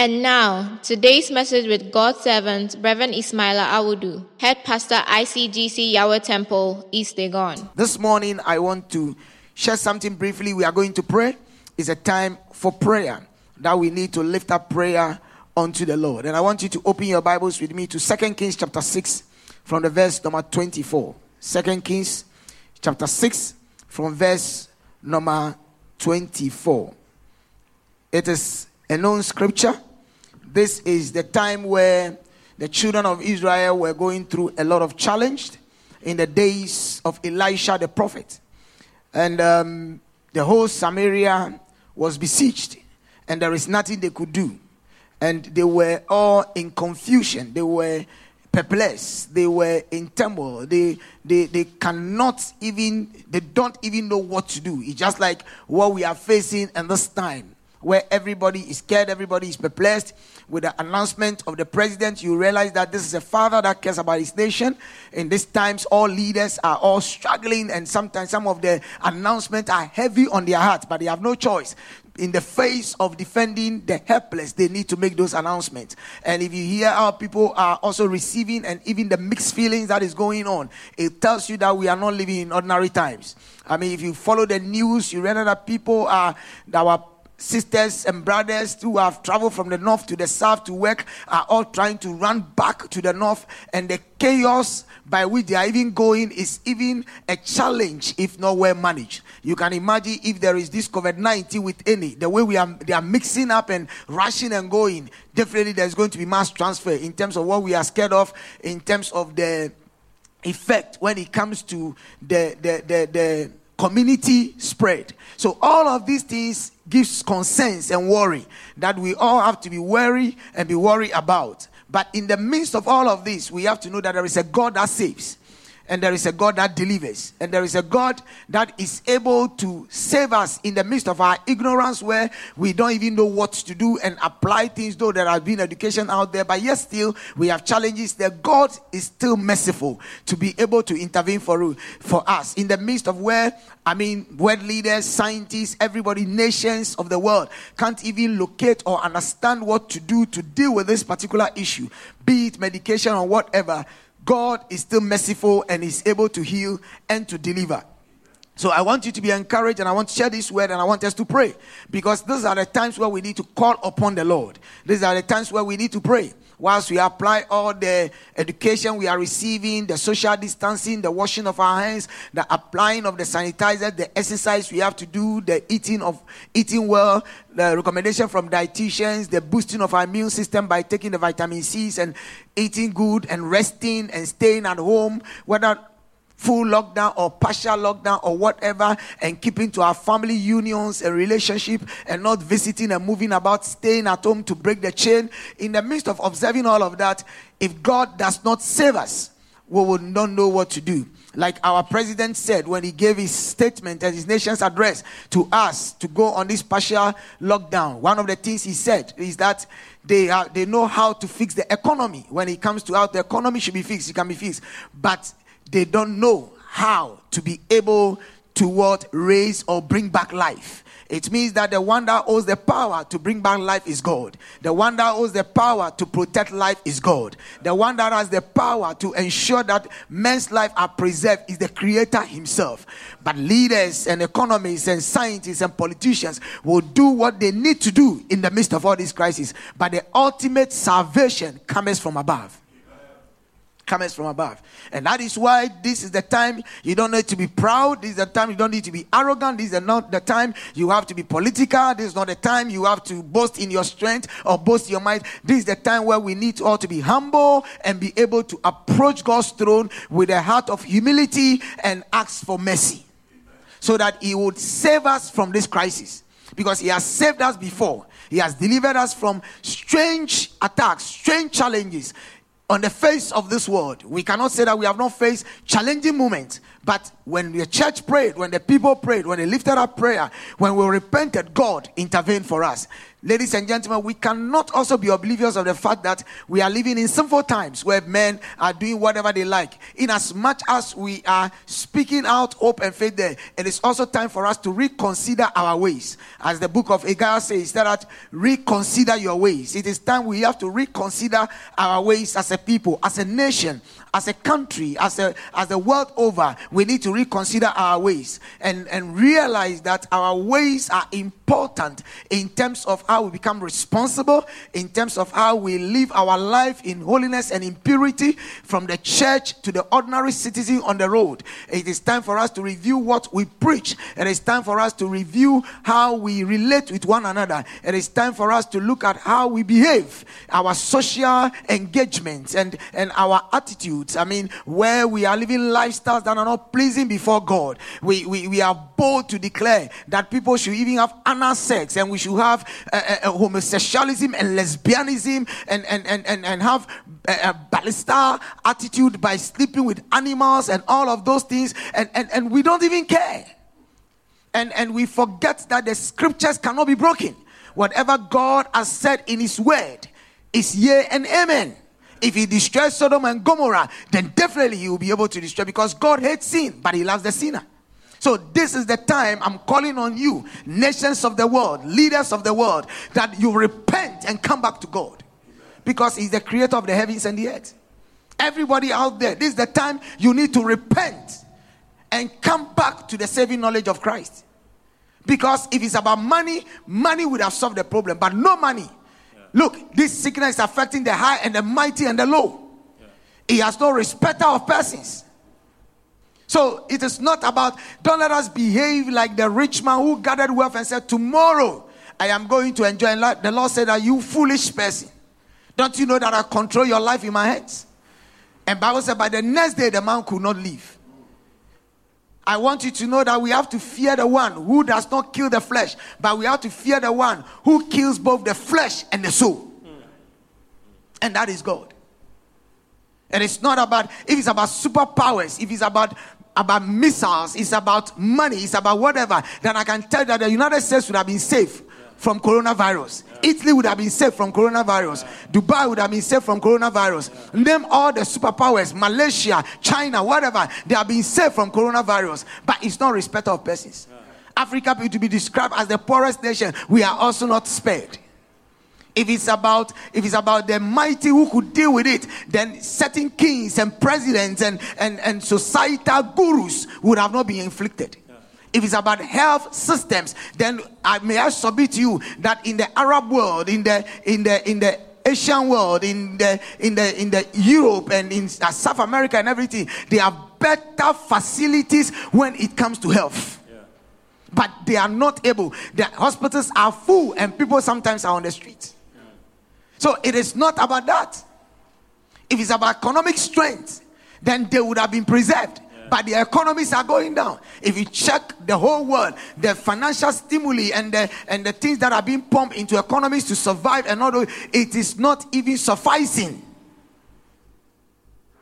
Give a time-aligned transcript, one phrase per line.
[0.00, 6.88] And now, today's message with God's servant, Reverend Ismaila Awudu, Head Pastor ICGC Yahweh Temple,
[6.90, 7.68] East Legon.
[7.74, 9.14] This morning, I want to
[9.52, 10.54] share something briefly.
[10.54, 11.36] We are going to pray.
[11.76, 13.20] It's a time for prayer
[13.58, 15.18] that we need to lift up prayer
[15.54, 16.24] unto the Lord.
[16.24, 19.22] And I want you to open your Bibles with me to Second Kings chapter 6
[19.64, 21.14] from the verse number 24.
[21.42, 22.24] 2 Kings
[22.80, 23.52] chapter 6
[23.86, 24.66] from verse
[25.02, 25.54] number
[25.98, 26.94] 24.
[28.12, 29.78] It is a known scripture.
[30.52, 32.18] This is the time where
[32.58, 35.52] the children of Israel were going through a lot of challenge
[36.02, 38.40] in the days of Elisha the prophet.
[39.14, 40.00] And um,
[40.32, 41.60] the whole Samaria
[41.94, 42.78] was besieged,
[43.28, 44.58] and there is nothing they could do.
[45.20, 47.52] And they were all in confusion.
[47.54, 48.04] They were
[48.50, 49.32] perplexed.
[49.32, 50.66] They were in turmoil.
[50.66, 54.82] They, they, they cannot even, they don't even know what to do.
[54.82, 59.48] It's just like what we are facing in this time where everybody is scared, everybody
[59.48, 60.12] is perplexed.
[60.48, 63.98] With the announcement of the president, you realize that this is a father that cares
[63.98, 64.76] about his nation.
[65.12, 69.84] In these times, all leaders are all struggling, and sometimes some of the announcements are
[69.84, 71.76] heavy on their hearts, but they have no choice.
[72.18, 75.96] In the face of defending the helpless, they need to make those announcements.
[76.24, 80.02] And if you hear how people are also receiving and even the mixed feelings that
[80.02, 80.68] is going on,
[80.98, 83.36] it tells you that we are not living in ordinary times.
[83.66, 86.34] I mean, if you follow the news, you realize that people are,
[86.68, 86.98] that our
[87.40, 91.46] sisters and brothers who have traveled from the north to the south to work are
[91.48, 95.66] all trying to run back to the north and the chaos by which they are
[95.66, 99.22] even going is even a challenge if not well managed.
[99.42, 102.92] You can imagine if there is this covid-19 with any the way we are they
[102.92, 107.12] are mixing up and rushing and going definitely there's going to be mass transfer in
[107.12, 109.72] terms of what we are scared of in terms of the
[110.44, 113.50] effect when it comes to the the the, the
[113.80, 115.14] community spread.
[115.38, 118.44] So all of these things gives concerns and worry
[118.76, 121.66] that we all have to be wary and be worried about.
[121.88, 124.36] But in the midst of all of this, we have to know that there is
[124.36, 125.38] a God that saves
[125.90, 129.48] and there is a God that delivers, and there is a God that is able
[129.48, 133.52] to save us in the midst of our ignorance where we don't even know what
[133.52, 137.16] to do and apply things, though there has been education out there, but yet still
[137.36, 138.14] we have challenges.
[138.14, 142.78] The God is still merciful to be able to intervene for, for us in the
[142.78, 143.52] midst of where
[143.84, 149.66] I mean, world leaders, scientists, everybody, nations of the world can't even locate or understand
[149.66, 151.88] what to do to deal with this particular issue,
[152.24, 153.84] be it medication or whatever.
[154.24, 157.82] God is still merciful and is able to heal and to deliver.
[158.56, 160.80] So I want you to be encouraged and I want to share this word and
[160.80, 161.54] I want us to pray
[161.90, 164.58] because these are the times where we need to call upon the Lord.
[164.84, 166.34] These are the times where we need to pray.
[166.60, 171.58] Whilst we apply all the education we are receiving, the social distancing, the washing of
[171.58, 176.02] our hands, the applying of the sanitizer, the exercise we have to do, the eating
[176.02, 176.22] of
[176.52, 181.18] eating well, the recommendation from dietitians, the boosting of our immune system by taking the
[181.18, 182.14] vitamin C's and
[182.54, 185.78] eating good and resting and staying at home, whether
[186.40, 191.82] full lockdown or partial lockdown or whatever and keeping to our family unions and relationship
[192.06, 195.28] and not visiting and moving about staying at home to break the chain.
[195.58, 197.22] In the midst of observing all of that
[197.60, 199.32] if god does not save us
[199.68, 201.06] we will not know what to do.
[201.36, 205.92] Like our president said when he gave his statement and his nation's address to us
[205.92, 209.66] to go on this partial lockdown one of the things he said is that
[210.04, 212.24] they are they know how to fix the economy.
[212.30, 214.62] When it comes to how the economy should be fixed it can be fixed.
[214.98, 215.32] But
[215.70, 218.20] they don't know how to be able
[218.54, 220.84] to what raise or bring back life.
[221.10, 224.36] It means that the one that owns the power to bring back life is God.
[224.62, 227.36] The one that owns the power to protect life is God.
[227.62, 231.68] The one that has the power to ensure that men's life are preserved is the
[231.68, 232.86] creator himself.
[233.24, 238.24] But leaders and economists and scientists and politicians will do what they need to do
[238.30, 239.52] in the midst of all these crises.
[239.76, 242.56] But the ultimate salvation comes from above.
[243.90, 244.62] Cometh from above.
[244.92, 248.02] And that is why this is the time you don't need to be proud.
[248.02, 249.58] This is the time you don't need to be arrogant.
[249.58, 251.94] This is not the time you have to be political.
[251.96, 255.00] This is not the time you have to boast in your strength or boast your
[255.00, 255.24] might.
[255.42, 258.60] This is the time where we need all to be humble and be able to
[258.62, 263.04] approach God's throne with a heart of humility and ask for mercy
[263.80, 266.22] so that He would save us from this crisis.
[266.54, 272.14] Because He has saved us before, He has delivered us from strange attacks, strange challenges
[272.70, 274.04] on the face of this world.
[274.04, 278.36] We cannot say that we have not faced challenging moments, but when the church prayed,
[278.36, 282.64] when the people prayed, when they lifted up prayer, when we repented, God intervened for
[282.64, 282.88] us.
[283.22, 286.96] Ladies and gentlemen, we cannot also be oblivious of the fact that we are living
[286.96, 289.74] in sinful times where men are doing whatever they like.
[289.96, 294.06] In as much as we are speaking out hope and faith there, it is also
[294.06, 296.16] time for us to reconsider our ways.
[296.40, 299.76] As the book of Haggai says, that reconsider your ways.
[299.76, 301.46] It is time we have to reconsider
[301.76, 303.82] our ways as a people, as a nation,
[304.14, 308.40] as a country, as a as the world over, we need to reconsider our ways
[308.60, 314.46] and, and realize that our ways are important in terms of how we become responsible,
[314.72, 318.32] in terms of how we live our life in holiness and in purity
[318.62, 321.42] from the church to the ordinary citizen on the road.
[321.70, 323.96] It is time for us to review what we preach.
[324.16, 327.64] It is time for us to review how we relate with one another.
[327.84, 332.76] It is time for us to look at how we behave, our social engagements and,
[332.92, 334.16] and our attitudes.
[334.16, 337.78] I mean, where we are living lifestyles that are not pleasing before God.
[338.02, 342.10] We, we, we are bold to declare that people should even have anal sex and
[342.10, 346.86] we should have uh, uh, uh homosexualism and lesbianism and, and, and, and, and have
[347.28, 351.74] a, a ballista attitude by sleeping with animals and all of those things.
[351.94, 353.46] And, and, and we don't even care.
[354.52, 357.36] And, and we forget that the scriptures cannot be broken.
[357.74, 360.08] Whatever God has said in His word
[360.52, 361.76] is yea and amen
[362.22, 365.94] if he destroys Sodom and Gomorrah, then definitely he will be able to destroy because
[365.94, 367.64] God hates sin, but he loves the sinner.
[368.18, 372.44] So, this is the time I'm calling on you, nations of the world, leaders of
[372.44, 375.22] the world, that you repent and come back to God
[375.84, 377.74] because He's the creator of the heavens and the earth.
[378.38, 381.38] Everybody out there, this is the time you need to repent
[382.12, 384.44] and come back to the saving knowledge of Christ.
[385.26, 388.88] Because if it's about money, money would have solved the problem, but no money
[389.52, 392.60] Look, this sickness is affecting the high and the mighty and the low.
[393.00, 393.06] Yeah.
[393.48, 395.24] He has no respecter of persons.
[396.46, 400.50] So it is not about, don't let us behave like the rich man who gathered
[400.50, 401.88] wealth and said, Tomorrow
[402.18, 403.14] I am going to enjoy.
[403.16, 405.10] The Lord said, Are you foolish person?
[405.76, 407.86] Don't you know that I control your life in my hands?
[408.66, 410.98] And Bible said, By the next day, the man could not live.
[412.50, 415.32] I want you to know that we have to fear the one who does not
[415.32, 419.04] kill the flesh, but we have to fear the one who kills both the flesh
[419.12, 419.72] and the soul.
[421.22, 421.94] And that is God.
[423.30, 426.18] And it's not about if it's about superpowers, if it's about
[426.56, 430.80] about missiles, it's about money, it's about whatever, then I can tell that the United
[430.80, 431.82] States would have been safe
[432.20, 433.24] from coronavirus.
[433.26, 433.50] Yeah.
[433.50, 435.24] Italy would have been safe from coronavirus.
[435.24, 435.60] Yeah.
[435.60, 437.30] Dubai would have been safe from coronavirus.
[437.54, 437.62] Yeah.
[437.62, 442.44] Name all the superpowers, Malaysia, China, whatever, they have been safe from coronavirus.
[442.66, 444.06] But it's not respect of persons.
[444.54, 448.18] Africa to be described as the poorest nation, we are also not spared.
[449.14, 453.30] If it's about if it's about the mighty who could deal with it, then certain
[453.30, 458.18] kings and presidents and, and, and societal gurus would have not been inflicted.
[458.72, 462.98] If it's about health systems, then I may I submit to you that in the
[462.98, 467.30] Arab world, in the in the in the Asian world, in the in the in
[467.30, 472.76] the Europe and in uh, South America and everything, they have better facilities when it
[472.76, 473.60] comes to health.
[473.68, 473.78] Yeah.
[474.52, 475.74] But they are not able.
[475.94, 478.94] The hospitals are full, and people sometimes are on the streets.
[479.16, 479.22] Yeah.
[479.98, 481.42] So it is not about that.
[482.48, 484.02] If it's about economic strength,
[484.42, 487.60] then they would have been preserved but the economies are going down.
[487.80, 492.12] If you check the whole world, the financial stimuli and the and the things that
[492.12, 496.62] are being pumped into economies to survive and all, it is not even sufficing.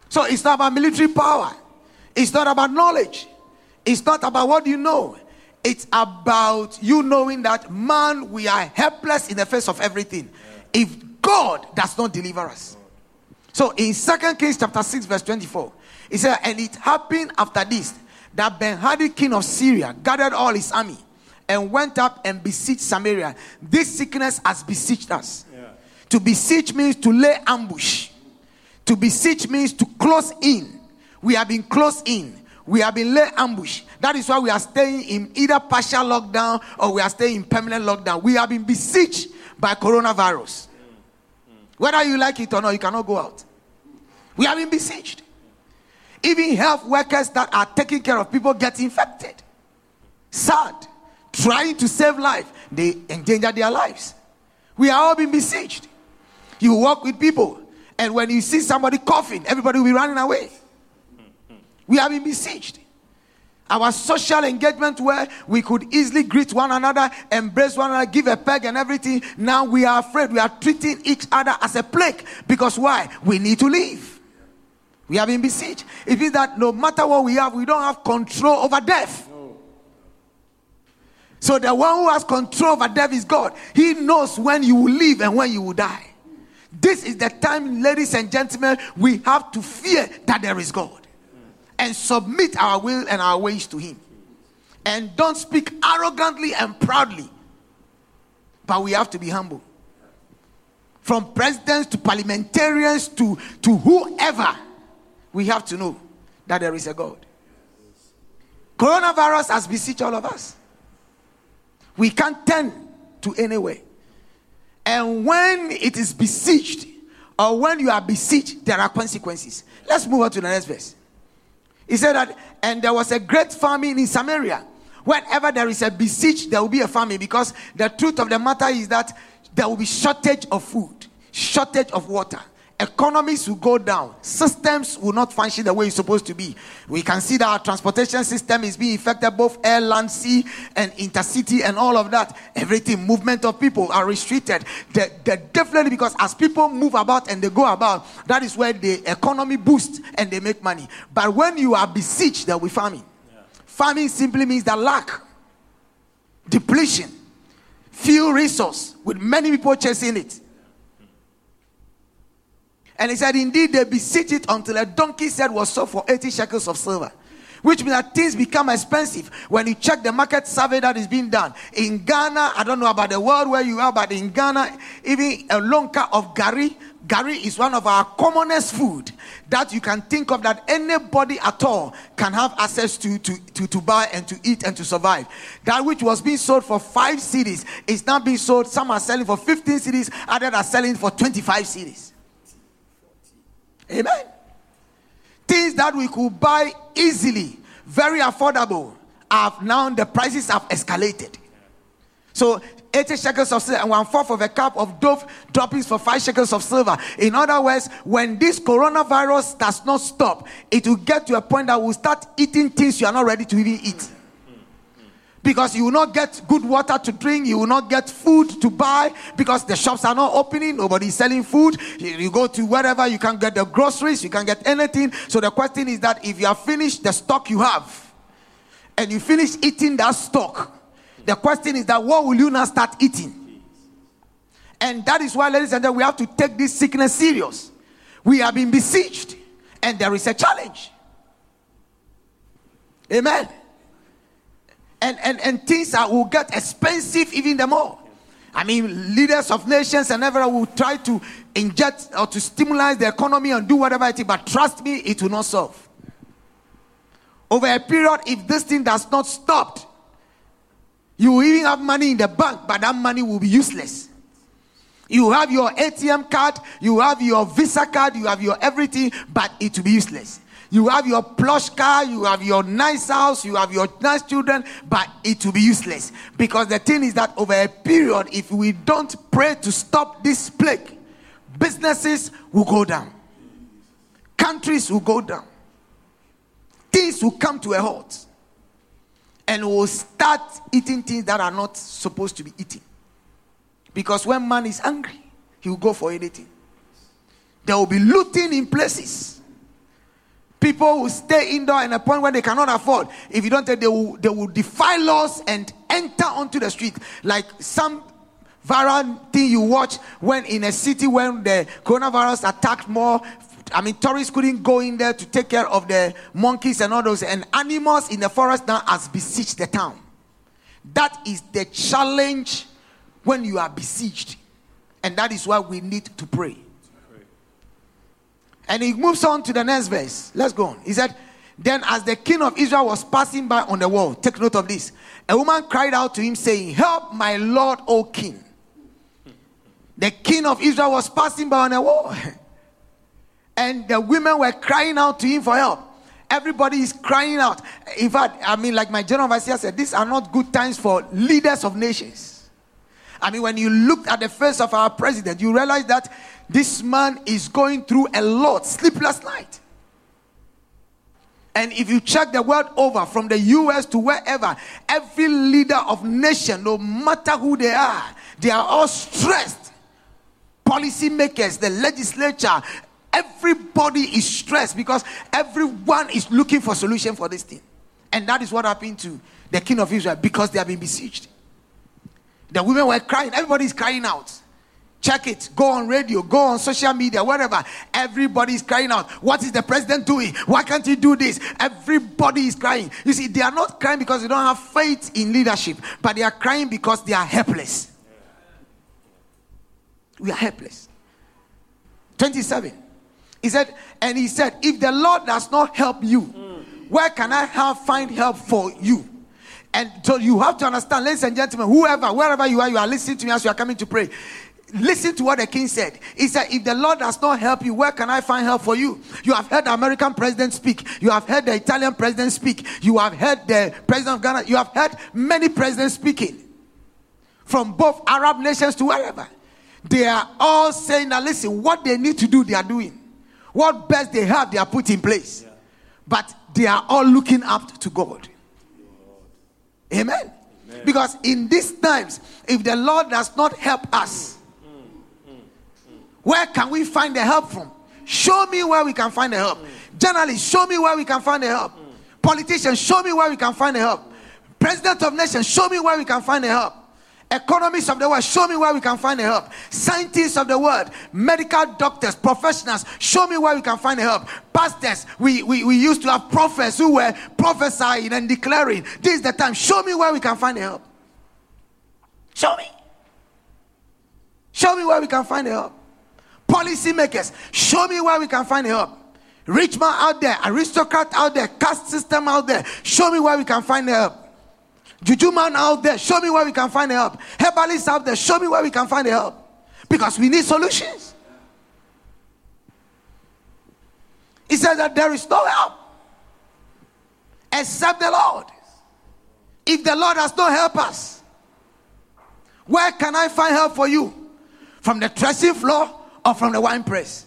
[0.08, 1.52] So it's not about military power.
[2.14, 3.26] It's not about knowledge.
[3.84, 5.16] It's not about what you know.
[5.64, 10.30] It's about you knowing that man, we are helpless in the face of everything.
[10.72, 12.76] If God does not deliver us.
[13.52, 15.72] So in Second Kings chapter 6, verse 24,
[16.10, 17.94] he said, And it happened after this
[18.34, 20.96] that Ben Hadad, king of Syria, gathered all his army
[21.48, 23.34] and went up and besieged Samaria.
[23.60, 25.44] This sickness has besieged us.
[25.52, 25.70] Yeah.
[26.10, 28.10] To besiege means to lay ambush.
[28.86, 30.80] To besiege means to close in.
[31.20, 32.38] We have been closed in.
[32.66, 33.82] We have been lay ambush.
[34.00, 37.44] That is why we are staying in either partial lockdown or we are staying in
[37.44, 38.22] permanent lockdown.
[38.22, 40.68] We have been besieged by coronavirus.
[40.68, 41.50] Mm.
[41.50, 41.56] Mm.
[41.78, 43.42] Whether you like it or not, you cannot go out.
[44.36, 45.22] We have been besieged.
[46.22, 49.34] Even health workers that are taking care of people get infected.
[50.30, 50.75] Sad.
[51.32, 54.14] Trying to save life, they endanger their lives.
[54.76, 55.87] We are all being besieged.
[56.58, 57.60] You walk with people,
[57.96, 60.50] and when you see somebody coughing, everybody will be running away.
[61.87, 62.80] We have been besieged.
[63.70, 68.37] Our social engagement, where we could easily greet one another, embrace one another, give a
[68.37, 70.32] peg and everything, now we are afraid.
[70.32, 72.25] We are treating each other as a plague.
[72.46, 73.14] Because why?
[73.25, 74.17] We need to live.
[75.08, 75.84] We have been besieged.
[76.06, 79.28] It means that no matter what we have, we don't have control over death.
[81.40, 83.54] So the one who has control over death is God.
[83.74, 86.04] He knows when you will live and when you will die.
[86.70, 91.06] This is the time, ladies and gentlemen, we have to fear that there is God
[91.78, 93.98] and submit our will and our ways to Him.
[94.84, 97.28] And don't speak arrogantly and proudly,
[98.66, 99.62] but we have to be humble.
[101.00, 104.54] From presidents to parliamentarians to, to whoever,
[105.32, 106.00] we have to know
[106.47, 107.16] that there is a God.
[108.78, 110.56] Coronavirus has besieged all of us.
[111.97, 112.73] We can't turn
[113.23, 113.78] to anywhere.
[114.87, 116.87] And when it is besieged,
[117.38, 119.64] or when you are besieged, there are consequences.
[119.88, 120.94] Let's move on to the next verse.
[121.88, 124.64] He said that, and there was a great famine in Samaria.
[125.04, 128.38] Whenever there is a besiege, there will be a famine because the truth of the
[128.38, 129.16] matter is that
[129.54, 132.40] there will be shortage of food, shortage of water.
[132.80, 134.14] Economies will go down.
[134.23, 136.54] Systems will not function the way it's supposed to be.
[136.88, 140.44] We can see that our transportation system is being affected, both air, land, sea,
[140.76, 142.38] and intercity, and all of that.
[142.54, 144.64] Everything, movement of people are restricted.
[144.92, 148.73] The, the, definitely because as people move about and they go about, that is where
[148.73, 150.87] the economy boosts and they make money.
[151.12, 153.02] But when you are besieged, there will be famine.
[153.35, 153.40] Yeah.
[153.66, 155.11] Famine simply means the lack,
[156.49, 157.11] depletion,
[157.90, 160.38] few resource, with many people chasing it.
[162.98, 166.30] And he said, Indeed, they besieged it until a donkey said was sold for 80
[166.30, 167.12] shekels of silver.
[167.62, 171.28] Which means that things become expensive when you check the market survey that is being
[171.28, 171.54] done.
[171.74, 175.44] In Ghana, I don't know about the world where you are, but in Ghana, even
[175.50, 176.76] a lonka of gari,
[177.06, 179.10] gari is one of our commonest food
[179.48, 183.66] that you can think of that anybody at all can have access to, to, to,
[183.66, 185.26] to buy and to eat and to survive.
[185.64, 188.68] That which was being sold for five cedis is now being sold.
[188.68, 192.12] Some are selling for 15 cedis, others are selling for 25 cedis.
[193.90, 194.25] Amen.
[195.47, 198.95] Things that we could buy easily, very affordable,
[199.30, 201.35] have now the prices have escalated.
[202.33, 202.61] So
[202.92, 206.23] 80 shekels of silver and one fourth of a cup of dove droppings for five
[206.23, 206.97] shekels of silver.
[207.18, 211.66] In other words, when this coronavirus does not stop, it will get to a point
[211.66, 214.09] that we'll start eating things you are not ready to even eat
[215.48, 218.68] because you will not get good water to drink, you will not get food to
[218.68, 221.78] buy because the shops are not opening, nobody is selling food.
[221.98, 225.10] You, go to wherever you can get the groceries, you can get anything.
[225.26, 228.12] So the question is that if you have finished the stock you have
[228.98, 230.70] and you finish eating that stock,
[231.24, 233.62] the question is that what will you now start eating?
[234.82, 237.70] And that is why, ladies and gentlemen, we have to take this sickness serious.
[238.22, 239.34] We have been besieged,
[239.82, 240.90] and there is a challenge.
[243.10, 243.48] Amen
[245.00, 247.98] and, and, and things are, will get expensive even the more.
[248.54, 251.20] I mean, leaders of nations and everyone will try to
[251.54, 255.22] inject or to stimulate the economy and do whatever it is, but trust me, it
[255.22, 255.88] will not solve.
[257.50, 259.78] Over a period, if this thing does not stop,
[261.16, 264.08] you will even have money in the bank, but that money will be useless.
[265.08, 269.50] You have your ATM card, you have your Visa card, you have your everything, but
[269.58, 270.40] it will be useless.
[270.70, 274.64] You have your plush car, you have your nice house, you have your nice children,
[274.88, 276.12] but it will be useless.
[276.37, 280.50] Because the thing is that over a period, if we don't pray to stop this
[280.50, 280.96] plague,
[281.58, 283.10] businesses will go down,
[284.37, 285.44] countries will go down,
[286.92, 288.26] things will come to a halt,
[289.46, 292.82] and we'll start eating things that are not supposed to be eaten.
[293.94, 295.18] Because when man is angry,
[295.60, 296.46] he will go for anything.
[297.64, 299.38] There will be looting in places
[300.60, 303.08] People will stay indoor in a point where they cannot afford.
[303.30, 306.96] If you don't take, they will, they will defy laws and enter onto the street.
[307.22, 308.02] Like some
[308.66, 313.20] viral thing you watch when in a city when the coronavirus attacked more.
[313.72, 317.02] I mean, tourists couldn't go in there to take care of the monkeys and all
[317.02, 320.00] those, and animals in the forest now has besieged the town.
[320.94, 322.66] That is the challenge
[323.24, 324.36] when you are besieged.
[325.02, 326.56] And that is why we need to pray.
[328.68, 330.30] And he moves on to the next verse.
[330.34, 330.80] Let's go on.
[330.84, 331.16] He said,
[331.58, 334.68] Then as the king of Israel was passing by on the wall, take note of
[334.68, 334.92] this.
[335.28, 338.44] A woman cried out to him, saying, Help my Lord, O king.
[339.96, 342.14] The king of Israel was passing by on the wall.
[343.56, 345.80] and the women were crying out to him for help.
[346.30, 347.62] Everybody is crying out.
[347.98, 351.06] In fact, I mean, like my general overseer said, these are not good times for
[351.10, 352.38] leaders of nations.
[353.20, 356.12] I mean, when you look at the face of our president, you realize that
[356.48, 359.60] this man is going through a lot, sleepless night.
[361.54, 364.56] And if you check the world over from the US to wherever,
[364.88, 369.72] every leader of nation, no matter who they are, they are all stressed.
[370.64, 372.62] Policymakers, the legislature,
[373.12, 377.60] everybody is stressed because everyone is looking for solution for this thing.
[378.12, 379.20] And that is what happened to
[379.50, 381.26] the king of Israel because they have been besieged.
[382.50, 384.32] The women were crying, everybody is crying out.
[385.00, 385.50] Check it.
[385.54, 387.62] Go on radio, go on social media, whatever.
[387.94, 389.08] Everybody is crying out.
[389.22, 390.34] What is the president doing?
[390.46, 391.38] Why can't he do this?
[391.60, 392.90] Everybody is crying.
[393.04, 396.22] You see, they are not crying because they don't have faith in leadership, but they
[396.22, 397.92] are crying because they are helpless.
[400.18, 400.88] We are helpless.
[402.18, 402.72] 27.
[403.40, 406.22] He said, and he said, if the Lord does not help you,
[406.88, 409.08] where can I have find help for you?
[409.72, 412.87] And so you have to understand, ladies and gentlemen, whoever, wherever you are, you are
[412.87, 414.08] listening to me as you are coming to pray.
[414.75, 415.98] Listen to what the king said.
[416.16, 418.76] He said, If the Lord does not help you, where can I find help for
[418.76, 419.00] you?
[419.25, 420.87] You have heard the American president speak.
[421.00, 422.66] You have heard the Italian president speak.
[422.82, 424.44] You have heard the president of Ghana.
[424.46, 426.44] You have heard many presidents speaking
[427.44, 429.26] from both Arab nations to wherever.
[429.84, 432.98] They are all saying that, listen, what they need to do, they are doing.
[433.52, 435.46] What best they have, they are put in place.
[436.06, 438.28] But they are all looking up to God.
[439.92, 440.33] Amen.
[440.68, 440.83] Amen.
[440.85, 444.37] Because in these times, if the Lord does not help us,
[446.23, 447.71] where can we find the help from?
[448.04, 449.59] Show me where we can find the help.
[449.99, 451.73] Journalists, show me where we can find the help.
[452.21, 454.12] Politicians, show me where we can find the help.
[454.59, 456.75] President of nations, show me where we can find the help.
[457.30, 459.49] Economists of the world, show me where we can find help.
[459.70, 464.26] Scientists of the world, medical doctors, professionals, show me where we can find help.
[464.52, 469.23] Pastors, we, we, we used to have prophets who were prophesying and declaring, This is
[469.23, 469.52] the time.
[469.52, 470.82] Show me where we can find help.
[472.35, 472.70] Show me.
[474.52, 475.74] Show me where we can find help
[476.48, 478.90] policymakers, show me where we can find help.
[479.46, 483.44] Rich man out there, aristocrat out there, caste system out there, show me where we
[483.44, 484.14] can find help.
[485.02, 487.20] Juju man out there, show me where we can find help.
[487.38, 489.34] Herbalists out there, show me where we can find help.
[489.88, 491.14] Because we need solutions.
[494.48, 495.74] He says that there is no help
[497.52, 498.46] except the Lord.
[499.66, 501.22] If the Lord has not helped us,
[502.66, 504.12] where can I find help for you?
[504.80, 505.90] From the threshing floor
[506.24, 507.26] or from the wine press?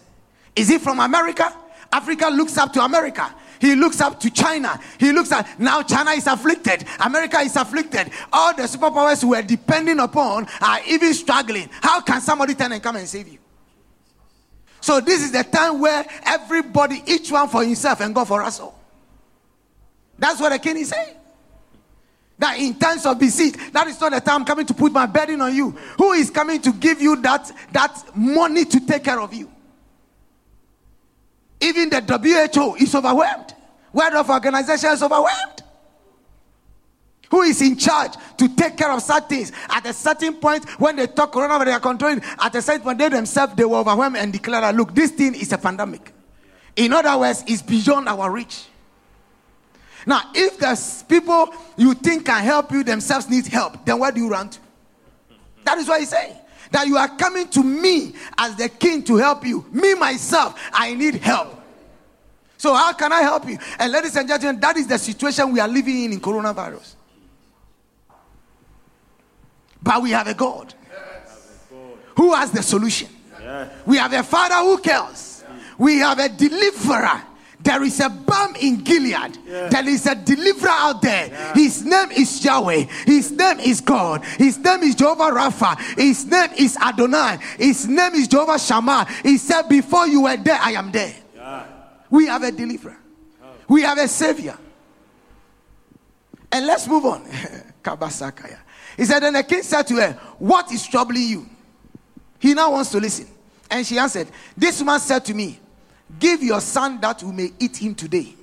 [0.54, 1.52] Is it from America?
[1.92, 3.34] Africa looks up to America.
[3.62, 4.76] He looks up to China.
[4.98, 6.84] He looks at now China is afflicted.
[6.98, 8.10] America is afflicted.
[8.32, 11.70] All the superpowers we are depending upon are even struggling.
[11.80, 13.38] How can somebody turn and come and save you?
[14.80, 18.58] So this is the time where everybody, each one for himself and God for us
[18.58, 18.76] all.
[20.18, 21.14] That's what the king is saying.
[22.40, 25.06] That in times of besiege, that is not the time I'm coming to put my
[25.06, 25.70] burden on you.
[25.98, 29.52] Who is coming to give you that, that money to take care of you?
[31.62, 33.54] Even the WHO is overwhelmed.
[33.92, 35.62] World of Organization is overwhelmed.
[37.30, 39.52] Who is in charge to take care of such things?
[39.70, 42.22] At a certain point, when they talk coronavirus, they are controlling.
[42.38, 45.34] At a certain point, they themselves they were overwhelmed and declared, that, "Look, this thing
[45.34, 46.12] is a pandemic."
[46.76, 48.64] In other words, it's beyond our reach.
[50.04, 54.20] Now, if there's people you think can help you themselves need help, then where do
[54.20, 54.58] you run to?
[55.64, 56.36] That is what he's saying.
[56.72, 59.64] That you are coming to me as the king to help you.
[59.70, 61.60] Me, myself, I need help.
[62.56, 63.58] So, how can I help you?
[63.78, 66.94] And ladies and gentlemen, that is the situation we are living in in coronavirus.
[69.82, 70.72] But we have a God
[72.16, 73.08] who has the solution.
[73.84, 75.44] We have a Father who cares.
[75.76, 77.22] We have a deliverer
[77.62, 79.38] there is a balm in Gilead.
[79.46, 79.68] Yeah.
[79.68, 81.28] There is a deliverer out there.
[81.28, 81.54] Yeah.
[81.54, 82.84] His name is Yahweh.
[83.06, 84.24] His name is God.
[84.24, 85.78] His name is Jehovah Rapha.
[85.96, 87.38] His name is Adonai.
[87.58, 89.06] His name is Jehovah Shammah.
[89.22, 91.14] He said, Before you were there, I am there.
[91.36, 91.66] Yeah.
[92.10, 92.98] We have a deliverer.
[93.42, 93.46] Oh.
[93.68, 94.58] We have a savior.
[96.50, 97.24] And let's move on.
[97.82, 98.58] Kabasakaya.
[98.96, 101.48] He said, Then the king said to her, What is troubling you?
[102.38, 103.28] He now wants to listen.
[103.70, 105.60] And she answered, This man said to me,
[106.18, 108.34] Give your son that we may eat him today,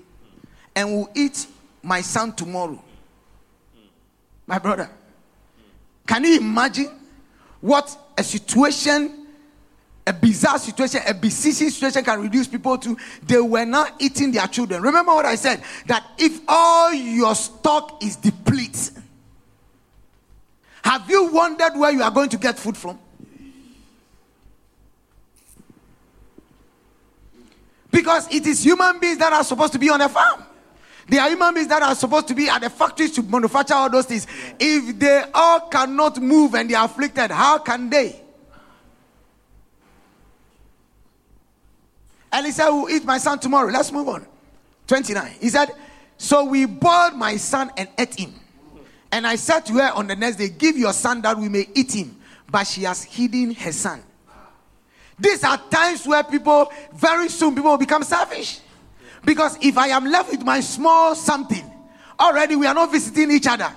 [0.76, 1.48] and we'll eat
[1.84, 2.82] my son tomorrow.
[4.48, 4.90] My brother,
[6.08, 6.90] can you imagine
[7.62, 9.28] what a situation,
[10.08, 12.98] a bizarre situation, a besieging situation can reduce people to?
[13.22, 14.82] They were not eating their children.
[14.82, 19.04] Remember what I said that if all your stock is depleted,
[20.84, 22.98] have you wondered where you are going to get food from?
[27.92, 30.44] Because it is human beings that are supposed to be on a farm.
[31.08, 33.90] They are human beings that are supposed to be at the factories to manufacture all
[33.90, 34.28] those things.
[34.60, 38.22] If they all cannot move and they are afflicted, how can they?
[42.32, 43.72] And he said, We'll eat my son tomorrow.
[43.72, 44.26] Let's move on.
[44.88, 45.34] 29.
[45.42, 45.70] He said,
[46.18, 48.34] So we boiled my son and ate him.
[49.12, 51.68] And I said to her on the next day, Give your son that we may
[51.74, 52.18] eat him.
[52.52, 54.04] But she has hidden her son.
[55.20, 58.60] These are times where people, very soon, people will become selfish.
[59.26, 61.64] Because if I am left with my small something,
[62.20, 63.72] already we are not visiting each other.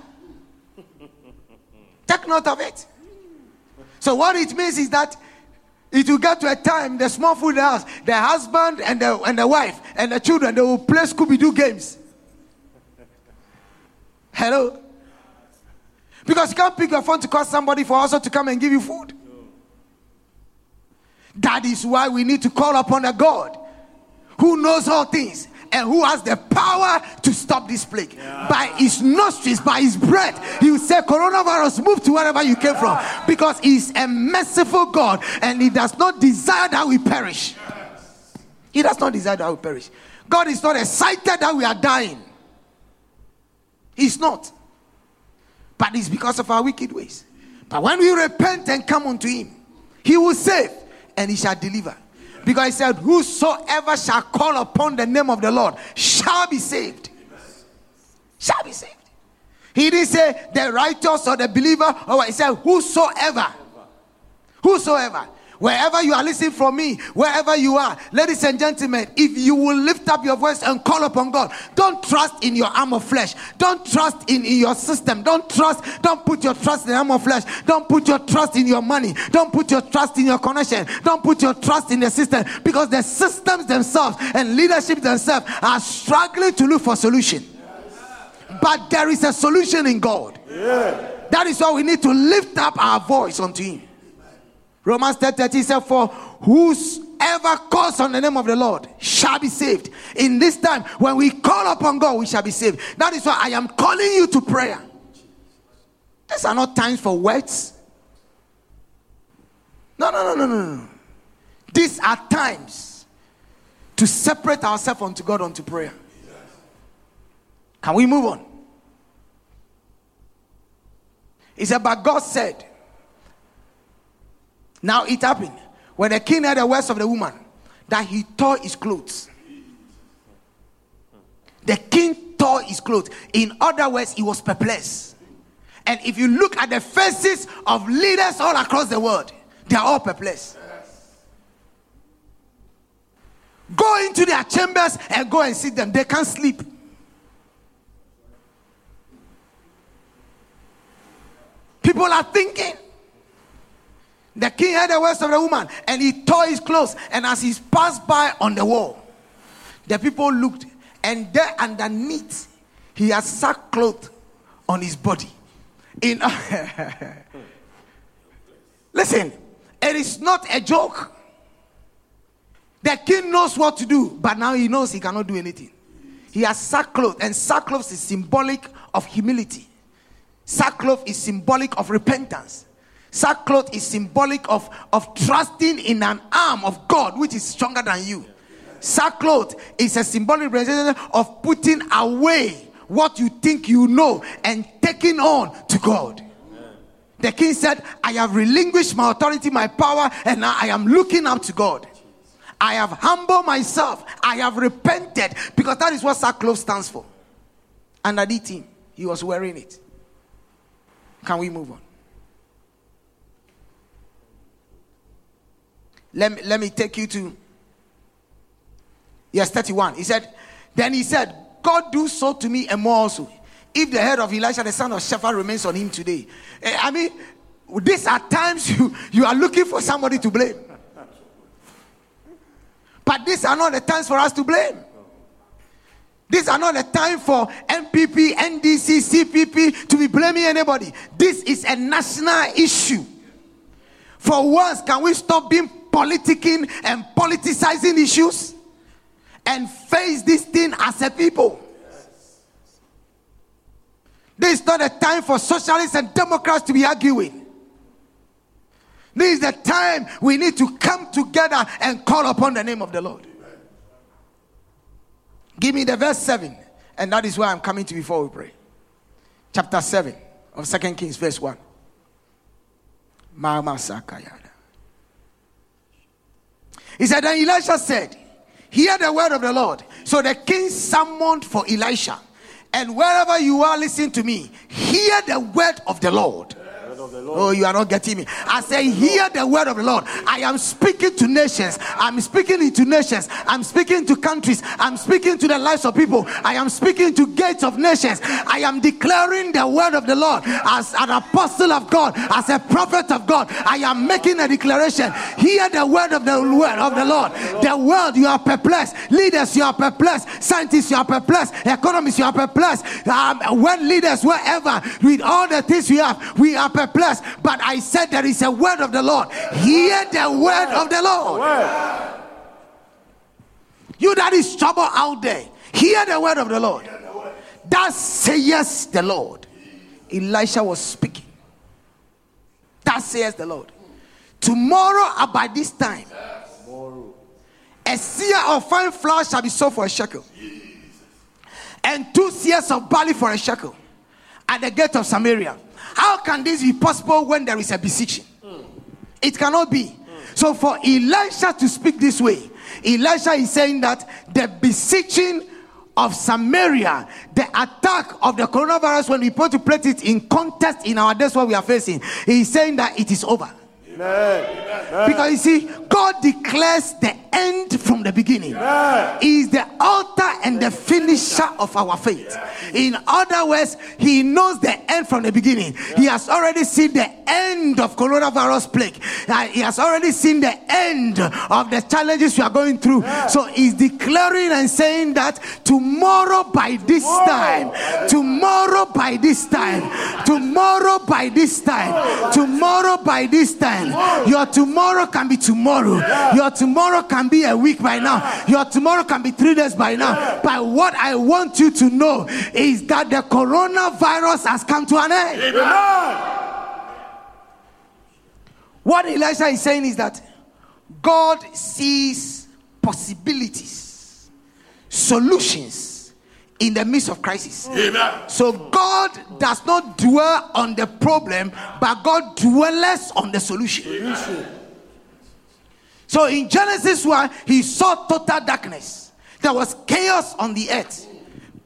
[2.07, 2.87] Take note of it.
[3.99, 5.17] So, what it means is that
[5.91, 9.39] it will get to a time the small food house, the husband and the, and
[9.39, 11.99] the wife and the children, they will play Scooby Doo games.
[14.33, 14.79] Hello?
[16.25, 18.73] Because you can't pick your phone to call somebody for also to come and give
[18.73, 19.13] you food.
[21.37, 23.59] That is why we need to call upon a God
[24.39, 28.13] who knows all things and who has the power to stop this plague.
[28.15, 28.47] Yeah.
[28.49, 32.75] By his nostrils, by his breath, he will say, Coronavirus, move to wherever you came
[32.77, 32.99] from.
[33.27, 37.55] Because he's a merciful God and he does not desire that we perish.
[38.73, 39.91] He does not desire that we perish.
[40.29, 42.23] God is not excited that we are dying.
[43.95, 44.51] He's not.
[45.79, 47.25] But it's because of our wicked ways.
[47.69, 49.55] But when we repent and come unto him,
[50.05, 50.71] he will save
[51.17, 51.97] and he shall deliver.
[52.45, 57.11] Because he said, Whosoever shall call upon the name of the Lord shall be saved.
[58.39, 58.97] Shall be saved.
[59.75, 63.47] He didn't say the righteous or the believer, or he said, Whosoever.
[64.63, 65.29] Whosoever.
[65.63, 69.77] Wherever you are listening from me, wherever you are, ladies and gentlemen, if you will
[69.77, 73.37] lift up your voice and call upon God, don't trust in your arm of flesh.
[73.59, 75.23] Don't trust in, in your system.
[75.23, 77.45] Don't trust, don't put your trust in the arm of flesh.
[77.65, 79.15] Don't put your trust in your money.
[79.31, 80.85] Don't put your trust in your connection.
[81.05, 85.79] Don't put your trust in the system because the systems themselves and leadership themselves are
[85.79, 87.41] struggling to look for solution.
[88.61, 90.41] But there is a solution in God.
[90.49, 93.83] That is why we need to lift up our voice unto Him.
[94.85, 99.49] Romans 10 30 said, For whosoever calls on the name of the Lord shall be
[99.49, 99.91] saved.
[100.17, 102.81] In this time, when we call upon God, we shall be saved.
[102.99, 104.83] That is why I am calling you to prayer.
[106.29, 107.75] These are not times for words.
[109.99, 110.89] No, no, no, no, no, no.
[111.73, 113.05] These are times
[113.97, 115.93] to separate ourselves unto God unto prayer.
[117.81, 118.45] Can we move on?
[121.57, 122.65] He said, But God said,
[124.83, 125.59] now it happened
[125.97, 127.33] when the king heard the words of the woman
[127.89, 129.31] that he tore his clothes.
[131.65, 133.09] The king tore his clothes.
[133.33, 135.15] In other words, he was perplexed.
[135.87, 139.33] And if you look at the faces of leaders all across the world,
[139.69, 140.59] they are all perplexed.
[143.75, 145.93] Go into their chambers and go and see them.
[145.93, 146.63] They can't sleep.
[151.83, 152.75] People are thinking.
[154.35, 156.97] The king heard the words of the woman and he tore his clothes.
[157.11, 159.03] And as he passed by on the wall,
[159.87, 160.67] the people looked,
[161.03, 162.49] and there underneath,
[162.95, 164.11] he had sackcloth
[164.69, 165.31] on his body.
[166.01, 166.21] In
[168.93, 169.33] listen,
[169.83, 171.13] it is not a joke.
[172.83, 175.71] The king knows what to do, but now he knows he cannot do anything.
[176.31, 178.65] He has sackcloth, and sackcloth is symbolic
[178.95, 179.69] of humility.
[180.45, 182.65] Sackcloth is symbolic of repentance.
[183.13, 188.05] Sackcloth is symbolic of, of trusting in an arm of God which is stronger than
[188.05, 188.25] you.
[188.81, 195.21] Sackcloth is a symbolic representation of putting away what you think you know and taking
[195.21, 196.23] on to God.
[197.19, 201.27] The king said, I have relinquished my authority, my power, and now I am looking
[201.27, 201.87] up to God.
[202.59, 204.05] I have humbled myself.
[204.23, 207.05] I have repented because that is what sackcloth stands for.
[208.05, 208.65] And I did him.
[208.95, 209.79] He was wearing it.
[211.25, 211.81] Can we move on?
[216.15, 217.37] Let me, let me take you to
[219.33, 220.29] yes 31 he said
[220.75, 223.31] then he said god do so to me and more also.
[223.75, 226.27] If the head of elisha the son of shaphat remains on him today.
[226.63, 227.11] Eh, i mean
[227.81, 230.57] these are times you, you are looking for somebody to blame.
[233.05, 234.79] But these are not the times for us to blame.
[236.29, 240.93] These are not the time for NPP, NDC, CPP to be blaming anybody.
[241.19, 243.05] This is a national issue.
[244.19, 248.55] For once, can we stop being politicking and politicizing issues
[249.47, 251.61] and face this thing as a people.
[254.39, 257.47] This is not a time for socialists and Democrats to be arguing.
[259.15, 262.93] This is the time we need to come together and call upon the name of
[262.93, 263.27] the Lord.
[265.61, 266.57] Give me the verse 7.
[266.97, 268.53] And that is where I'm coming to before we pray.
[269.53, 270.15] Chapter 7
[270.55, 271.57] of Second Kings, verse 1.
[273.35, 274.52] Mama Sakayada.
[276.99, 278.17] He said, Then Elisha said,
[278.71, 279.83] Hear the word of the Lord.
[280.05, 282.19] So the king summoned for Elisha.
[282.73, 286.55] And wherever you are listening to me, hear the word of the Lord.
[287.35, 288.27] Oh, you are not getting me.
[288.47, 290.05] I say, hear the word of the Lord.
[290.27, 291.79] I am speaking to nations.
[291.97, 293.29] I'm speaking into nations.
[293.47, 294.63] I'm speaking to countries.
[294.79, 296.25] I'm speaking to the lives of people.
[296.45, 298.21] I am speaking to gates of nations.
[298.23, 302.59] I am declaring the word of the Lord as an apostle of God, as a
[302.61, 303.49] prophet of God.
[303.51, 305.13] I am making a declaration.
[305.39, 307.33] Hear the word of the word of the Lord.
[307.63, 308.95] The world, you are perplexed.
[309.11, 310.43] Leaders, you are perplexed.
[310.43, 311.55] Scientists, you are perplexed.
[311.67, 313.09] Economists, you are perplexed.
[313.09, 316.92] Um, when leaders, wherever, with all the things we have, we are perplexed.
[316.95, 319.31] But I said there is a word of the Lord.
[319.33, 321.43] Hear the word of the Lord.
[323.99, 326.89] You that is trouble out there, hear the word of the Lord.
[327.69, 329.47] That says the Lord.
[330.13, 331.25] Elisha was speaking.
[332.85, 333.71] That says the Lord.
[334.41, 336.07] Tomorrow about this time,
[337.87, 340.25] a seah of fine flour shall be sold for a shekel,
[341.85, 343.75] and two seahs of barley for a shekel
[344.49, 345.57] at the gate of Samaria.
[345.95, 348.25] How can this be possible when there is a beseeching?
[349.21, 349.97] It cannot be.
[350.35, 352.51] So for Elisha to speak this way,
[352.85, 355.49] Elisha is saying that the beseeching
[355.97, 360.87] of Samaria, the attack of the coronavirus, when we put to put it in context
[360.87, 363.53] in our days what we are facing, he is saying that it is over.
[363.95, 365.09] Amen.
[365.09, 368.53] Because you see, God declares the end from the beginning.
[369.21, 372.37] He is the author and the finisher of our faith.
[372.75, 375.75] In other words, He knows the end from the beginning.
[375.97, 379.03] He has already seen the end of coronavirus plague.
[379.29, 383.05] Uh, he has already seen the end of the challenges we are going through.
[383.29, 387.73] So He's declaring and saying that tomorrow by this time,
[388.09, 389.83] tomorrow by this time,
[390.25, 393.82] tomorrow by this time, tomorrow by this time,
[394.29, 396.01] your tomorrow can be tomorrow.
[396.35, 398.45] Your tomorrow can be a week by now.
[398.49, 400.41] Your tomorrow can be three days by now.
[400.43, 405.13] But what I want you to know is that the coronavirus has come to an
[405.13, 405.43] end.
[405.43, 406.39] Amen.
[408.83, 410.21] What Elisha is saying is that
[411.01, 412.49] God sees
[412.81, 414.31] possibilities,
[414.89, 416.02] solutions
[416.63, 417.69] in the midst of crisis.
[417.69, 418.29] Amen.
[418.29, 423.93] So God does not dwell on the problem, but God dwells on the solution.
[423.93, 424.47] Amen.
[426.07, 429.11] So in Genesis 1, he saw total darkness.
[429.41, 431.09] There was chaos on the earth,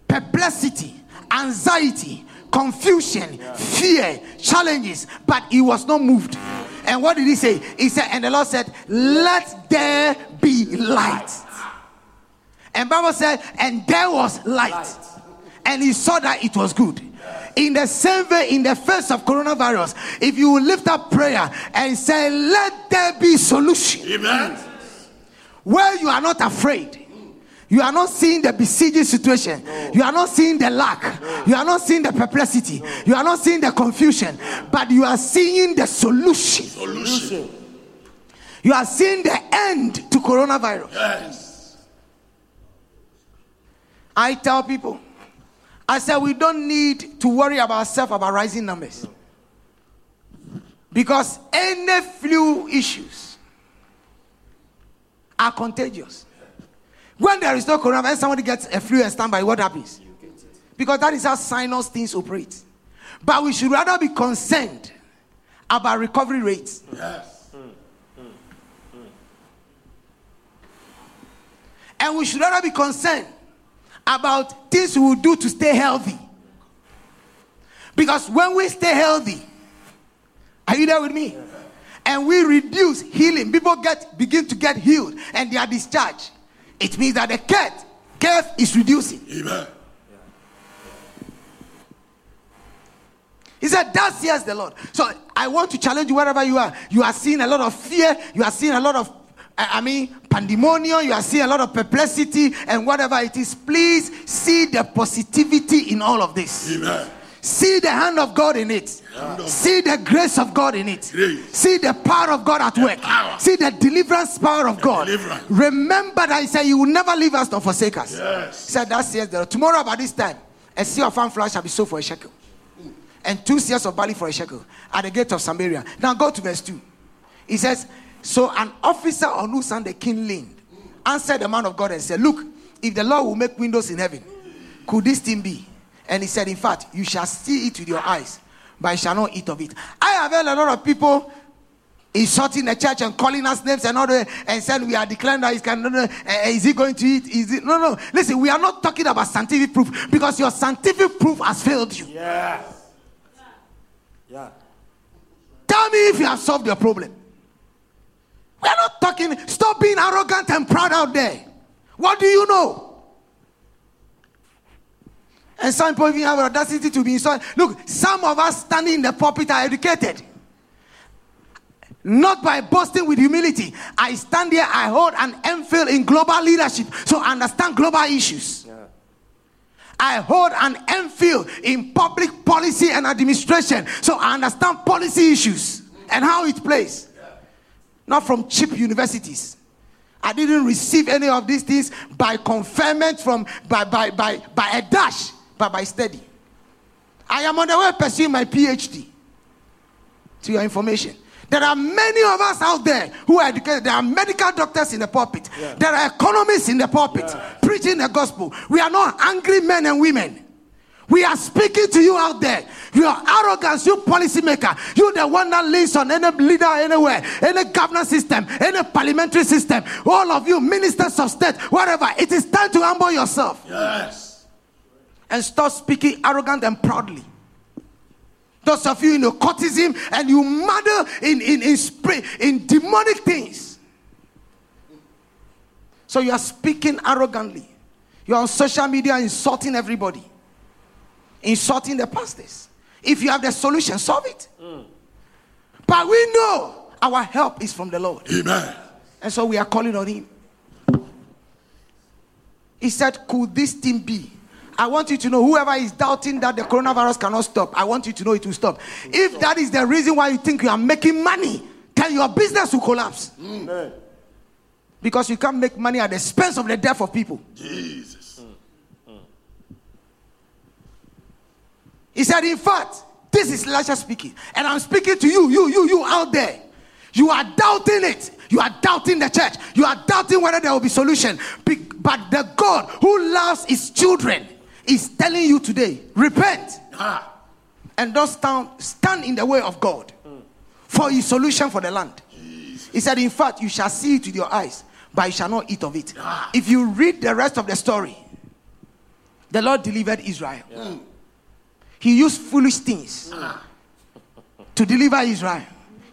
[0.09, 0.95] perplexity,
[1.31, 6.39] anxiety, confusion, fear, challenges, but he was not moved.
[6.87, 7.61] And what did he say?
[7.79, 11.29] He said, and the Lord said, Let there be light.
[12.77, 14.87] And Bible said, and there was light.
[15.65, 17.01] And he saw that it was good.
[17.57, 21.97] In the same way, in the face of coronavirus, if you lift up prayer and
[21.97, 24.07] say, Let there be solution.
[24.12, 24.59] Amen.
[25.65, 27.05] Where you are not afraid.
[27.69, 29.65] You are not seeing the besieging situation.
[29.65, 29.91] No.
[29.93, 31.21] You are not seeing the lack.
[31.21, 31.45] No.
[31.47, 32.81] You are not seeing the perplexity.
[32.81, 33.03] No.
[33.07, 34.39] You are not seeing the confusion.
[34.71, 36.67] But you are seeing the solution.
[36.67, 37.51] Solution.
[38.62, 40.93] You are seeing the end to coronavirus.
[40.93, 41.46] Yes.
[44.16, 44.98] I tell people,
[45.87, 49.07] I said we don't need to worry about ourselves about rising numbers.
[50.92, 53.37] Because any flu issues
[55.38, 56.24] are contagious.
[57.18, 60.00] When there is no coronavirus, somebody gets a flu and stand by, what happens?
[60.76, 62.57] Because that is how sinus things operate.
[63.22, 64.92] But we should rather be concerned
[65.68, 66.83] about recovery rates.
[66.92, 67.50] Yes.
[71.98, 73.26] And we should rather be concerned
[74.07, 76.19] about things we will do to stay healthy.
[77.95, 79.42] Because when we stay healthy,
[80.69, 81.37] are you there with me?
[82.05, 86.31] And we reduce healing, people get begin to get healed and they are discharged.
[86.79, 87.85] It means that the curve,
[88.21, 89.27] curve is reducing.
[89.40, 89.66] Amen.
[93.61, 94.75] He said, Thus says the Lord.
[94.92, 96.73] So I want to challenge you wherever you are.
[96.90, 98.16] You are seeing a lot of fear.
[98.35, 99.11] You are seeing a lot of,
[99.59, 101.07] I mean, pandemonium.
[101.07, 103.55] You are seeing a lot of perplexity and whatever it is.
[103.55, 106.75] Please see the positivity in all of this.
[106.77, 107.11] Amen.
[107.40, 108.88] See the hand of God in it.
[108.88, 111.09] See the grace of God in it.
[111.14, 111.57] Grace.
[111.57, 113.01] See the power of God at work.
[113.01, 113.38] Power.
[113.38, 115.07] See the deliverance power of the God.
[115.07, 115.45] Deliverance.
[115.49, 118.19] Remember that He said, You will never leave us nor forsake us.
[118.19, 118.66] Yes.
[118.66, 119.47] He said, That's yes.
[119.47, 120.37] Tomorrow about this time,
[120.77, 122.33] a seah of fine flour shall be sold for a shekel,
[123.25, 125.85] and two seahs of barley for a shekel at the gate of Samaria.
[126.03, 126.81] Now go to verse 2.
[127.47, 127.87] He says,
[128.27, 130.57] So an officer on whose hand the king leaned
[131.07, 132.45] answered the man of God and said, Look,
[132.83, 134.21] if the Lord will make windows in heaven,
[134.85, 135.65] could this thing be?
[136.09, 138.41] And he said, In fact, you shall see it with your eyes,
[138.81, 139.73] but you shall not eat of it.
[140.03, 141.33] I have heard a lot of people
[142.12, 145.43] insulting the church and calling us names and all that, and said we are declaring
[145.43, 146.09] that can, no, no, uh,
[146.47, 147.29] is he going to eat?
[147.29, 147.97] Is it no no?
[148.12, 152.07] Listen, we are not talking about scientific proof because your scientific proof has failed you.
[152.07, 152.61] Yeah.
[154.29, 154.51] Yeah.
[155.69, 157.15] Tell me if you have solved your problem.
[158.66, 161.44] We are not talking, stop being arrogant and proud out there.
[161.96, 163.05] What do you know?
[165.62, 167.46] And some people even have audacity to be insulted.
[167.57, 170.20] Look, some of us standing in the pulpit are educated.
[172.02, 173.72] Not by boasting with humility.
[173.96, 178.64] I stand here, I hold an MPhil in global leadership, so I understand global issues.
[178.66, 178.74] Yeah.
[180.00, 186.24] I hold an MPhil in public policy and administration, so I understand policy issues and
[186.24, 187.06] how it plays.
[188.07, 189.57] Not from cheap universities.
[190.23, 194.83] I didn't receive any of these things by conferment from by by by by a
[194.83, 196.21] dash, but by study.
[197.29, 199.07] I am on the way pursuing my PhD.
[200.42, 201.16] To your information.
[201.49, 203.85] There are many of us out there who are educated.
[203.85, 205.49] There are medical doctors in the pulpit.
[205.59, 205.75] Yeah.
[205.75, 207.31] There are economists in the pulpit
[207.62, 208.53] preaching the gospel.
[208.69, 210.46] We are not angry men and women.
[211.09, 212.66] We are speaking to you out there.
[212.92, 218.09] Your arrogance, you policymaker, you the one that leads on any leader anywhere, any governance
[218.09, 222.09] system, any parliamentary system, all of you ministers of state, whatever.
[222.19, 224.47] It is time to humble yourself Yes.
[225.31, 227.23] and stop speaking arrogant and proudly.
[228.64, 233.79] Those of you in occultism and you mother in in in, spray, in demonic things.
[236.09, 237.69] So you are speaking arrogantly.
[238.27, 240.25] You are on social media insulting everybody,
[241.42, 242.68] insulting the pastors.
[243.03, 244.49] If you have the solution, solve it.
[245.87, 248.22] But we know our help is from the Lord.
[248.33, 248.75] Amen.
[249.22, 250.29] And so we are calling on him.
[252.81, 254.31] He said, Could this thing be?
[254.79, 258.07] I want you to know whoever is doubting that the coronavirus cannot stop, I want
[258.07, 258.79] you to know it will stop.
[259.07, 261.62] If that is the reason why you think you are making money,
[261.94, 263.33] then your business will collapse.
[263.40, 263.92] Amen.
[265.01, 267.40] Because you can't make money at the expense of the death of people.
[267.55, 268.26] Jesus.
[272.16, 272.96] He said, In fact,
[273.31, 274.35] this is Elisha speaking.
[274.55, 276.61] And I'm speaking to you, you, you, you out there.
[277.12, 278.31] You are doubting it.
[278.50, 279.55] You are doubting the church.
[279.74, 281.38] You are doubting whether there will be solution.
[281.64, 284.46] But the God who loves his children
[284.87, 287.33] is telling you today, repent Ah.
[287.98, 290.12] and don't stand, stand in the way of God
[290.88, 292.22] for his solution for the land.
[292.92, 295.70] He said, In fact, you shall see it with your eyes, but you shall not
[295.70, 296.14] eat of it.
[296.55, 298.16] If you read the rest of the story,
[299.50, 300.62] the Lord delivered Israel.
[302.07, 303.35] He used foolish things
[304.77, 305.62] to deliver Israel.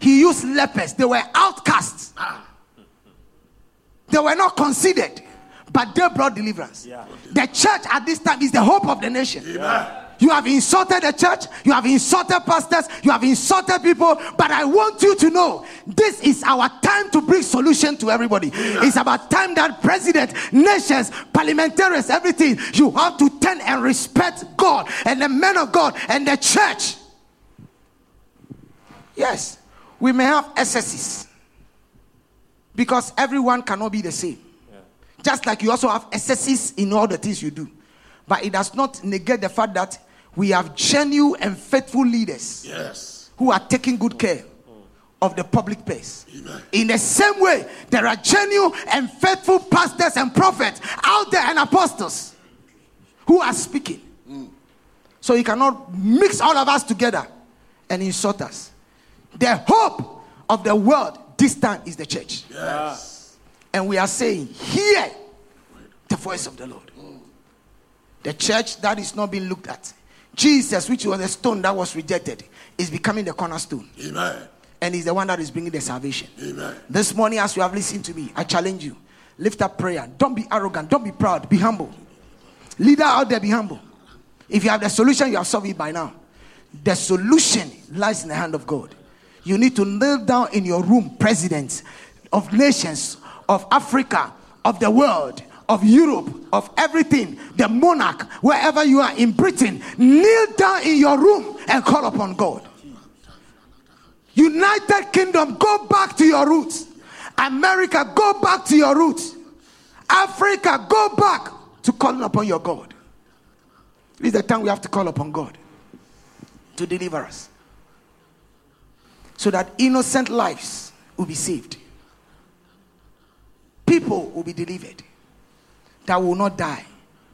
[0.00, 2.12] He used lepers, they were outcasts,
[4.08, 5.22] they were not considered,
[5.72, 6.84] but they brought deliverance.
[6.84, 7.06] Yeah.
[7.30, 9.44] The church at this time is the hope of the nation.
[10.24, 14.64] You have insulted the church, you have insulted pastors, you have insulted people, but I
[14.64, 18.50] want you to know this is our time to bring solution to everybody.
[18.54, 24.88] It's about time that president, nations, parliamentarians, everything, you have to turn and respect God
[25.04, 26.96] and the men of God and the church.
[29.14, 29.58] Yes,
[30.00, 31.28] we may have excesses
[32.74, 34.38] because everyone cannot be the same.
[35.22, 37.70] Just like you also have excesses in all the things you do.
[38.26, 39.98] But it does not negate the fact that
[40.36, 43.30] we have genuine and faithful leaders Yes.
[43.36, 44.44] who are taking good care
[45.22, 46.26] of the public place.
[46.72, 51.58] In the same way, there are genuine and faithful pastors and prophets out there and
[51.58, 52.34] apostles
[53.26, 54.00] who are speaking.
[55.20, 57.26] So you cannot mix all of us together
[57.88, 58.70] and insult us.
[59.38, 62.44] The hope of the world this time is the church.
[62.50, 63.36] Yes.
[63.72, 65.10] And we are saying, Hear
[66.08, 66.90] the voice of the Lord.
[68.22, 69.92] The church that is not being looked at.
[70.34, 72.44] Jesus, which was a stone that was rejected,
[72.76, 73.88] is becoming the cornerstone.
[74.04, 74.48] Amen.
[74.80, 76.28] And he's the one that is bringing the salvation.
[76.42, 76.76] Amen.
[76.90, 78.96] This morning, as you have listened to me, I challenge you.
[79.38, 80.08] Lift up prayer.
[80.18, 80.90] Don't be arrogant.
[80.90, 81.48] Don't be proud.
[81.48, 81.92] Be humble.
[82.78, 83.80] Leader out there, be humble.
[84.48, 86.12] If you have the solution, you have solved it by now.
[86.82, 88.94] The solution lies in the hand of God.
[89.44, 91.82] You need to kneel down in your room, presidents
[92.32, 93.18] of nations,
[93.48, 94.32] of Africa,
[94.64, 100.46] of the world, of Europe, of everything, the monarch, wherever you are in Britain, kneel
[100.56, 102.66] down in your room and call upon God.
[104.34, 106.86] United Kingdom, go back to your roots.
[107.38, 109.34] America, go back to your roots.
[110.08, 111.52] Africa, go back
[111.82, 112.92] to calling upon your God.
[114.18, 115.56] This is the time we have to call upon God
[116.76, 117.48] to deliver us.
[119.36, 121.76] So that innocent lives will be saved.
[123.86, 125.02] People will be delivered.
[126.06, 126.84] That will not die,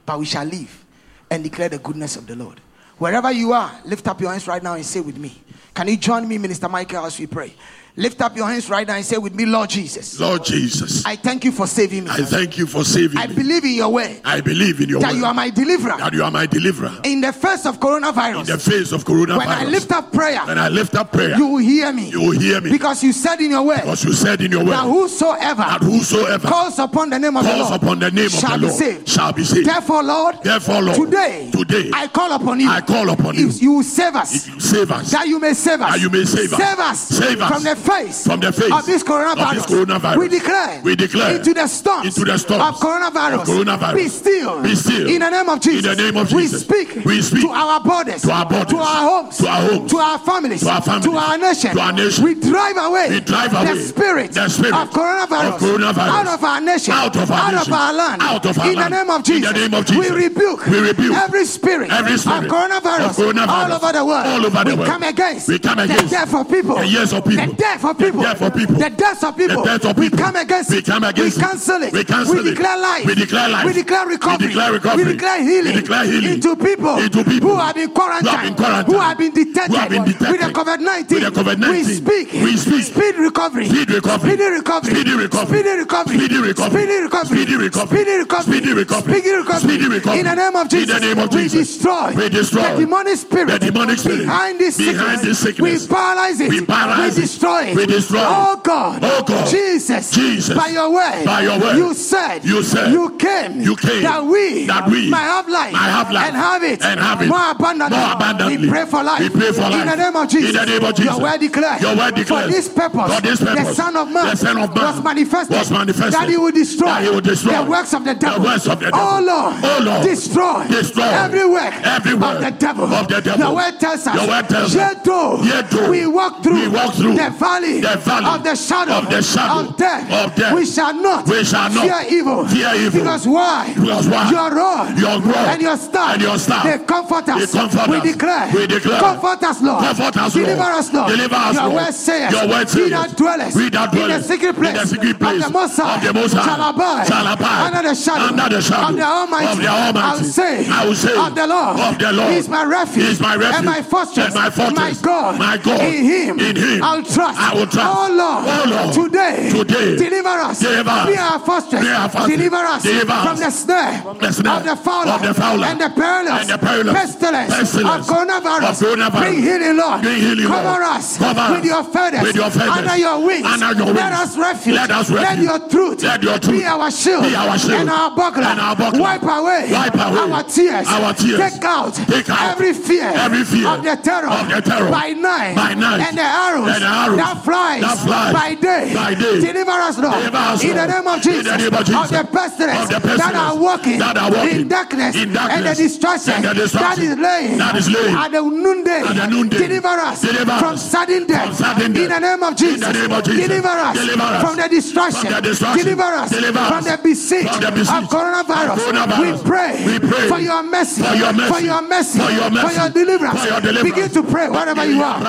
[0.06, 0.84] but we shall live
[1.30, 2.60] and declare the goodness of the Lord.
[2.98, 5.40] Wherever you are, lift up your hands right now and say with me.
[5.74, 7.54] Can you join me, Minister Michael, as we pray?
[7.96, 10.18] Lift up your hands right now and say with me, Lord Jesus.
[10.20, 12.10] Lord Jesus, I thank you for saving me.
[12.10, 13.32] I thank you for saving I me.
[13.32, 14.20] I believe in your way.
[14.24, 15.06] I believe in your way.
[15.06, 15.18] that word.
[15.18, 15.96] you are my deliverer.
[15.98, 16.92] that you are my deliverer.
[17.04, 20.40] In the face of coronavirus, In the face of coronavirus, when I lift up prayer,
[20.46, 22.10] when I lift up prayer, you will hear me.
[22.10, 22.70] you will hear me.
[22.70, 26.46] Because you said in your word Because you said in your that whosoever that whosoever
[26.48, 28.72] calls upon the name of the calls Lord upon the name of shall the be
[28.72, 29.08] saved.
[29.08, 29.68] shall be saved.
[29.68, 32.70] Therefore, Lord, Therefore, Lord, today, today I call upon you.
[32.70, 33.48] I call upon you.
[33.48, 35.92] If you will save us, If you save us, that you may save us.
[35.92, 36.58] That you may save us.
[36.58, 37.00] Save us.
[37.00, 37.50] Save us.
[37.50, 39.50] from the face From the face of this coronavirus.
[39.50, 40.16] of this coronavirus.
[40.18, 40.80] We declare.
[40.84, 42.06] We declare into the storms.
[42.16, 43.40] into the storms of coronavirus.
[43.42, 43.94] of coronavirus.
[43.94, 44.62] Be still.
[44.62, 45.08] Be still.
[45.08, 45.84] In the name of Jesus.
[45.86, 46.62] In the name of We Jesus.
[46.62, 47.04] speak.
[47.04, 48.22] We speak to our borders.
[48.22, 48.70] to our borders.
[48.72, 49.38] To our homes.
[49.38, 49.90] To our homes.
[49.90, 50.60] To our families.
[50.60, 51.04] To our families.
[51.06, 51.72] To our nation.
[51.74, 52.24] To our nation.
[52.24, 53.08] We drive away.
[53.10, 54.32] We drive away the spirit.
[54.32, 55.54] the spirit of coronavirus.
[55.54, 56.08] of coronavirus.
[56.20, 56.94] Out of our nation.
[56.94, 57.72] Out of our Out nation.
[57.72, 58.22] of our land.
[58.22, 58.92] Out of our In land.
[58.94, 59.52] the name of In Jesus.
[59.52, 60.66] the name of We rebuke.
[60.66, 61.90] We rebuke every spirit.
[61.90, 63.10] every spirit of coronavirus.
[63.10, 63.48] of coronavirus.
[63.48, 64.26] All over the world.
[64.26, 64.86] All over the we world.
[64.88, 65.48] come against.
[65.48, 66.76] We come the death of people.
[66.76, 67.46] the years of people.
[67.46, 68.22] The death of The people.
[68.22, 68.74] death of people.
[68.76, 69.62] The deaths of people.
[69.62, 71.92] The death of We come against We come against we cancel it.
[71.92, 72.42] We cancel it.
[72.42, 73.04] declare life.
[73.06, 73.64] We declare life.
[73.66, 74.46] We declare recovery.
[74.46, 75.04] We declare recovery.
[75.04, 75.74] We declare healing.
[75.74, 76.32] We declare healing.
[76.34, 76.96] Into people.
[76.98, 78.28] Into people who have been quarantined.
[78.28, 78.92] who have been quarantined.
[78.94, 79.70] Who have been detected.
[79.72, 80.30] Who have been detected.
[80.30, 81.20] With the COVID nineteen.
[81.22, 81.70] With the COVID-19.
[81.70, 82.32] We speak.
[82.32, 82.82] We speak.
[82.90, 83.66] Speed recovery.
[83.68, 84.30] Speed recovery.
[84.34, 84.90] Speedy recovery.
[84.94, 85.48] Speedy recovery.
[85.60, 86.18] Speedy recovery.
[86.18, 86.76] Speedy recovery.
[86.76, 87.36] Speedy recovery.
[87.36, 87.86] Speedy recovery.
[87.90, 88.58] Speedy recovery.
[88.58, 89.20] Speedy recovery.
[89.20, 89.60] Speedy recovery.
[89.70, 90.20] Speedy recovery.
[90.20, 90.94] In the name of In Jesus.
[90.94, 92.12] the name of We destroy.
[92.14, 93.48] We destroy the demonic spirit.
[93.48, 95.22] the demonic spirit behind this behind sickness.
[95.22, 95.82] this sickness.
[95.88, 96.48] We paralyze it.
[96.50, 97.28] We paralyze We it.
[97.64, 97.76] Destroy it.
[97.76, 98.26] We destroy it.
[98.28, 99.00] Oh God.
[99.02, 99.48] Oh God.
[99.48, 100.10] Jesus.
[100.12, 100.56] Jesus.
[100.56, 101.24] By your word.
[101.24, 101.76] By your word.
[101.76, 102.44] You said.
[102.44, 102.92] You said.
[102.92, 103.60] You came.
[103.60, 104.02] You came.
[104.02, 104.66] That we.
[104.66, 105.72] That we might have life.
[105.72, 106.82] might have life And have it.
[106.82, 107.98] and have it more abundantly.
[107.98, 108.56] more abundantly.
[108.58, 109.20] We pray for life.
[109.20, 109.74] We pray for life.
[109.82, 110.50] In the name of Jesus.
[110.50, 111.12] In the name of Jesus.
[111.12, 111.80] Your word declares.
[111.82, 112.44] Your word declares.
[112.46, 113.14] For this purpose.
[113.14, 113.68] For this purpose.
[113.68, 114.26] The Son of Man.
[114.26, 115.56] The Son of Man Was manifested.
[115.56, 116.12] was manifested.
[116.14, 116.86] That he would destroy.
[116.86, 118.38] That he will destroy The works of the devil.
[118.40, 119.00] the works of the devil.
[119.00, 119.54] Oh Lord.
[119.62, 120.02] Oh Lord.
[120.04, 120.66] Destroy.
[120.68, 121.74] Destroy Every work.
[121.84, 122.84] every work of the devil.
[122.86, 123.40] of the devil.
[123.46, 124.14] Your word tells us.
[124.14, 124.74] Your word tells us.
[124.74, 125.42] Yet though.
[125.42, 126.54] Yet though We walk through.
[126.60, 127.80] we walk through the valley.
[127.80, 128.92] the valley of the shadow.
[128.94, 130.04] of the shadow of death.
[130.12, 130.54] of death.
[130.54, 131.26] We shall not.
[131.26, 132.46] We shall not fear evil.
[132.48, 133.00] fear evil.
[133.00, 133.72] Because why?
[133.74, 134.30] Because why?
[134.30, 134.98] Your rod.
[134.98, 136.14] Your rod and your staff.
[136.14, 136.64] and your staff.
[136.64, 137.52] They comfort us.
[137.52, 138.02] They comfort we us.
[138.04, 138.50] declare.
[138.54, 139.00] We declare.
[139.00, 139.84] Comfort us, Lord.
[139.84, 140.74] Comfort us, Deliver Lord.
[140.78, 141.10] us, Lord.
[141.10, 141.74] Deliver us, Your Lord.
[141.74, 142.32] word says.
[142.32, 143.54] Your word He says, that dwelleth.
[143.54, 144.70] "We that in the secret place.
[144.70, 145.96] in the secret place Of the Most High.
[145.96, 147.06] of the Most High Shall abide.
[147.06, 148.24] shall abide Under the shadow.
[148.24, 149.52] under the shadow Of the Almighty.
[149.52, 149.98] of the Almighty.
[150.00, 150.68] I will say.
[150.68, 151.80] I will say Of the Lord.
[151.80, 152.30] of the Lord.
[152.32, 153.04] He is my refuge.
[153.04, 154.26] He is my refuge And my fortress.
[154.26, 154.76] and my fortress.
[154.78, 155.38] My God.
[155.38, 155.80] My God.
[155.80, 156.38] In Him.
[156.40, 156.82] In Him.
[156.82, 157.38] I'll trust.
[157.40, 157.78] Trust.
[157.80, 158.44] Oh Lord.
[158.46, 158.92] Oh, Lord.
[159.10, 159.50] Today.
[159.50, 159.96] Today.
[159.96, 160.60] Deliver us.
[160.60, 161.06] Deliver us.
[161.08, 161.80] Be our fortress.
[161.82, 162.36] Be our fortress.
[162.36, 162.82] Deliver us.
[162.82, 163.24] Deliver us.
[163.26, 164.04] From the snare.
[164.20, 165.12] the snare Of the fowler.
[165.12, 166.40] of the fowler And the perilous.
[166.40, 167.54] and the perilous Pestilence.
[167.54, 168.68] pestilence Of coronavirus.
[168.70, 169.20] of coronavirus.
[169.20, 170.02] Bring healing, Lord.
[170.02, 170.64] Bring healing, Lord.
[170.64, 171.18] Cover us.
[171.18, 172.22] Cover with your feathers.
[172.22, 172.76] with your feathers.
[172.76, 173.46] Under your wings.
[173.46, 174.74] Under your Let us refuge.
[174.74, 176.02] Let us Let your truth.
[176.02, 177.24] Let your truth Be our shield.
[177.24, 177.80] be our shield.
[177.80, 178.44] And our buckler.
[178.44, 179.00] And our buckler.
[179.00, 179.68] Wipe away.
[179.72, 180.86] Wipe away Our tears.
[180.88, 181.38] our tears.
[181.52, 181.94] Take out.
[181.94, 183.10] Take out Every fear.
[183.14, 184.28] every fear Of the terror.
[184.28, 184.90] of the terror.
[184.90, 185.54] By night.
[185.56, 186.00] By night.
[186.00, 186.68] And the arrows.
[186.68, 187.80] And the arrows That flies.
[187.82, 188.94] that flies By day.
[188.94, 189.40] by day.
[189.40, 190.14] Deliver us, Lord.
[190.14, 191.44] Deliver us, In the name of In Jesus.
[191.46, 192.02] the name of Jesus.
[192.02, 193.98] Of the That pestilence are walking.
[193.98, 195.16] that are walking In darkness.
[195.16, 195.56] in darkness.
[195.56, 196.34] And the destruction.
[196.34, 197.58] And the destruction That is laying.
[197.58, 199.02] that is laying At the noonday.
[199.02, 199.58] at the noonday.
[199.58, 200.20] Deliver us.
[200.20, 201.56] Deliver From sudden death.
[201.56, 201.80] from.
[201.80, 202.80] In the name of Jesus.
[202.94, 203.46] Name of Jesus.
[203.48, 203.96] Deliver us.
[203.96, 205.20] Deliver us From the destruction.
[205.20, 205.84] from the destruction.
[205.84, 206.30] Deliver us.
[206.30, 207.48] Deliver From us the besiege.
[207.48, 208.76] from the besiege Of coronavirus.
[208.78, 209.42] coronavirus.
[209.42, 209.72] We pray.
[209.86, 211.02] We pray For your mercy.
[211.02, 211.52] for your mercy.
[211.52, 212.18] For your mercy.
[212.20, 212.66] For your mercy.
[212.68, 213.40] For your deliverance.
[213.40, 213.94] For your deliverance.
[213.94, 215.20] Begin to pray wherever you are.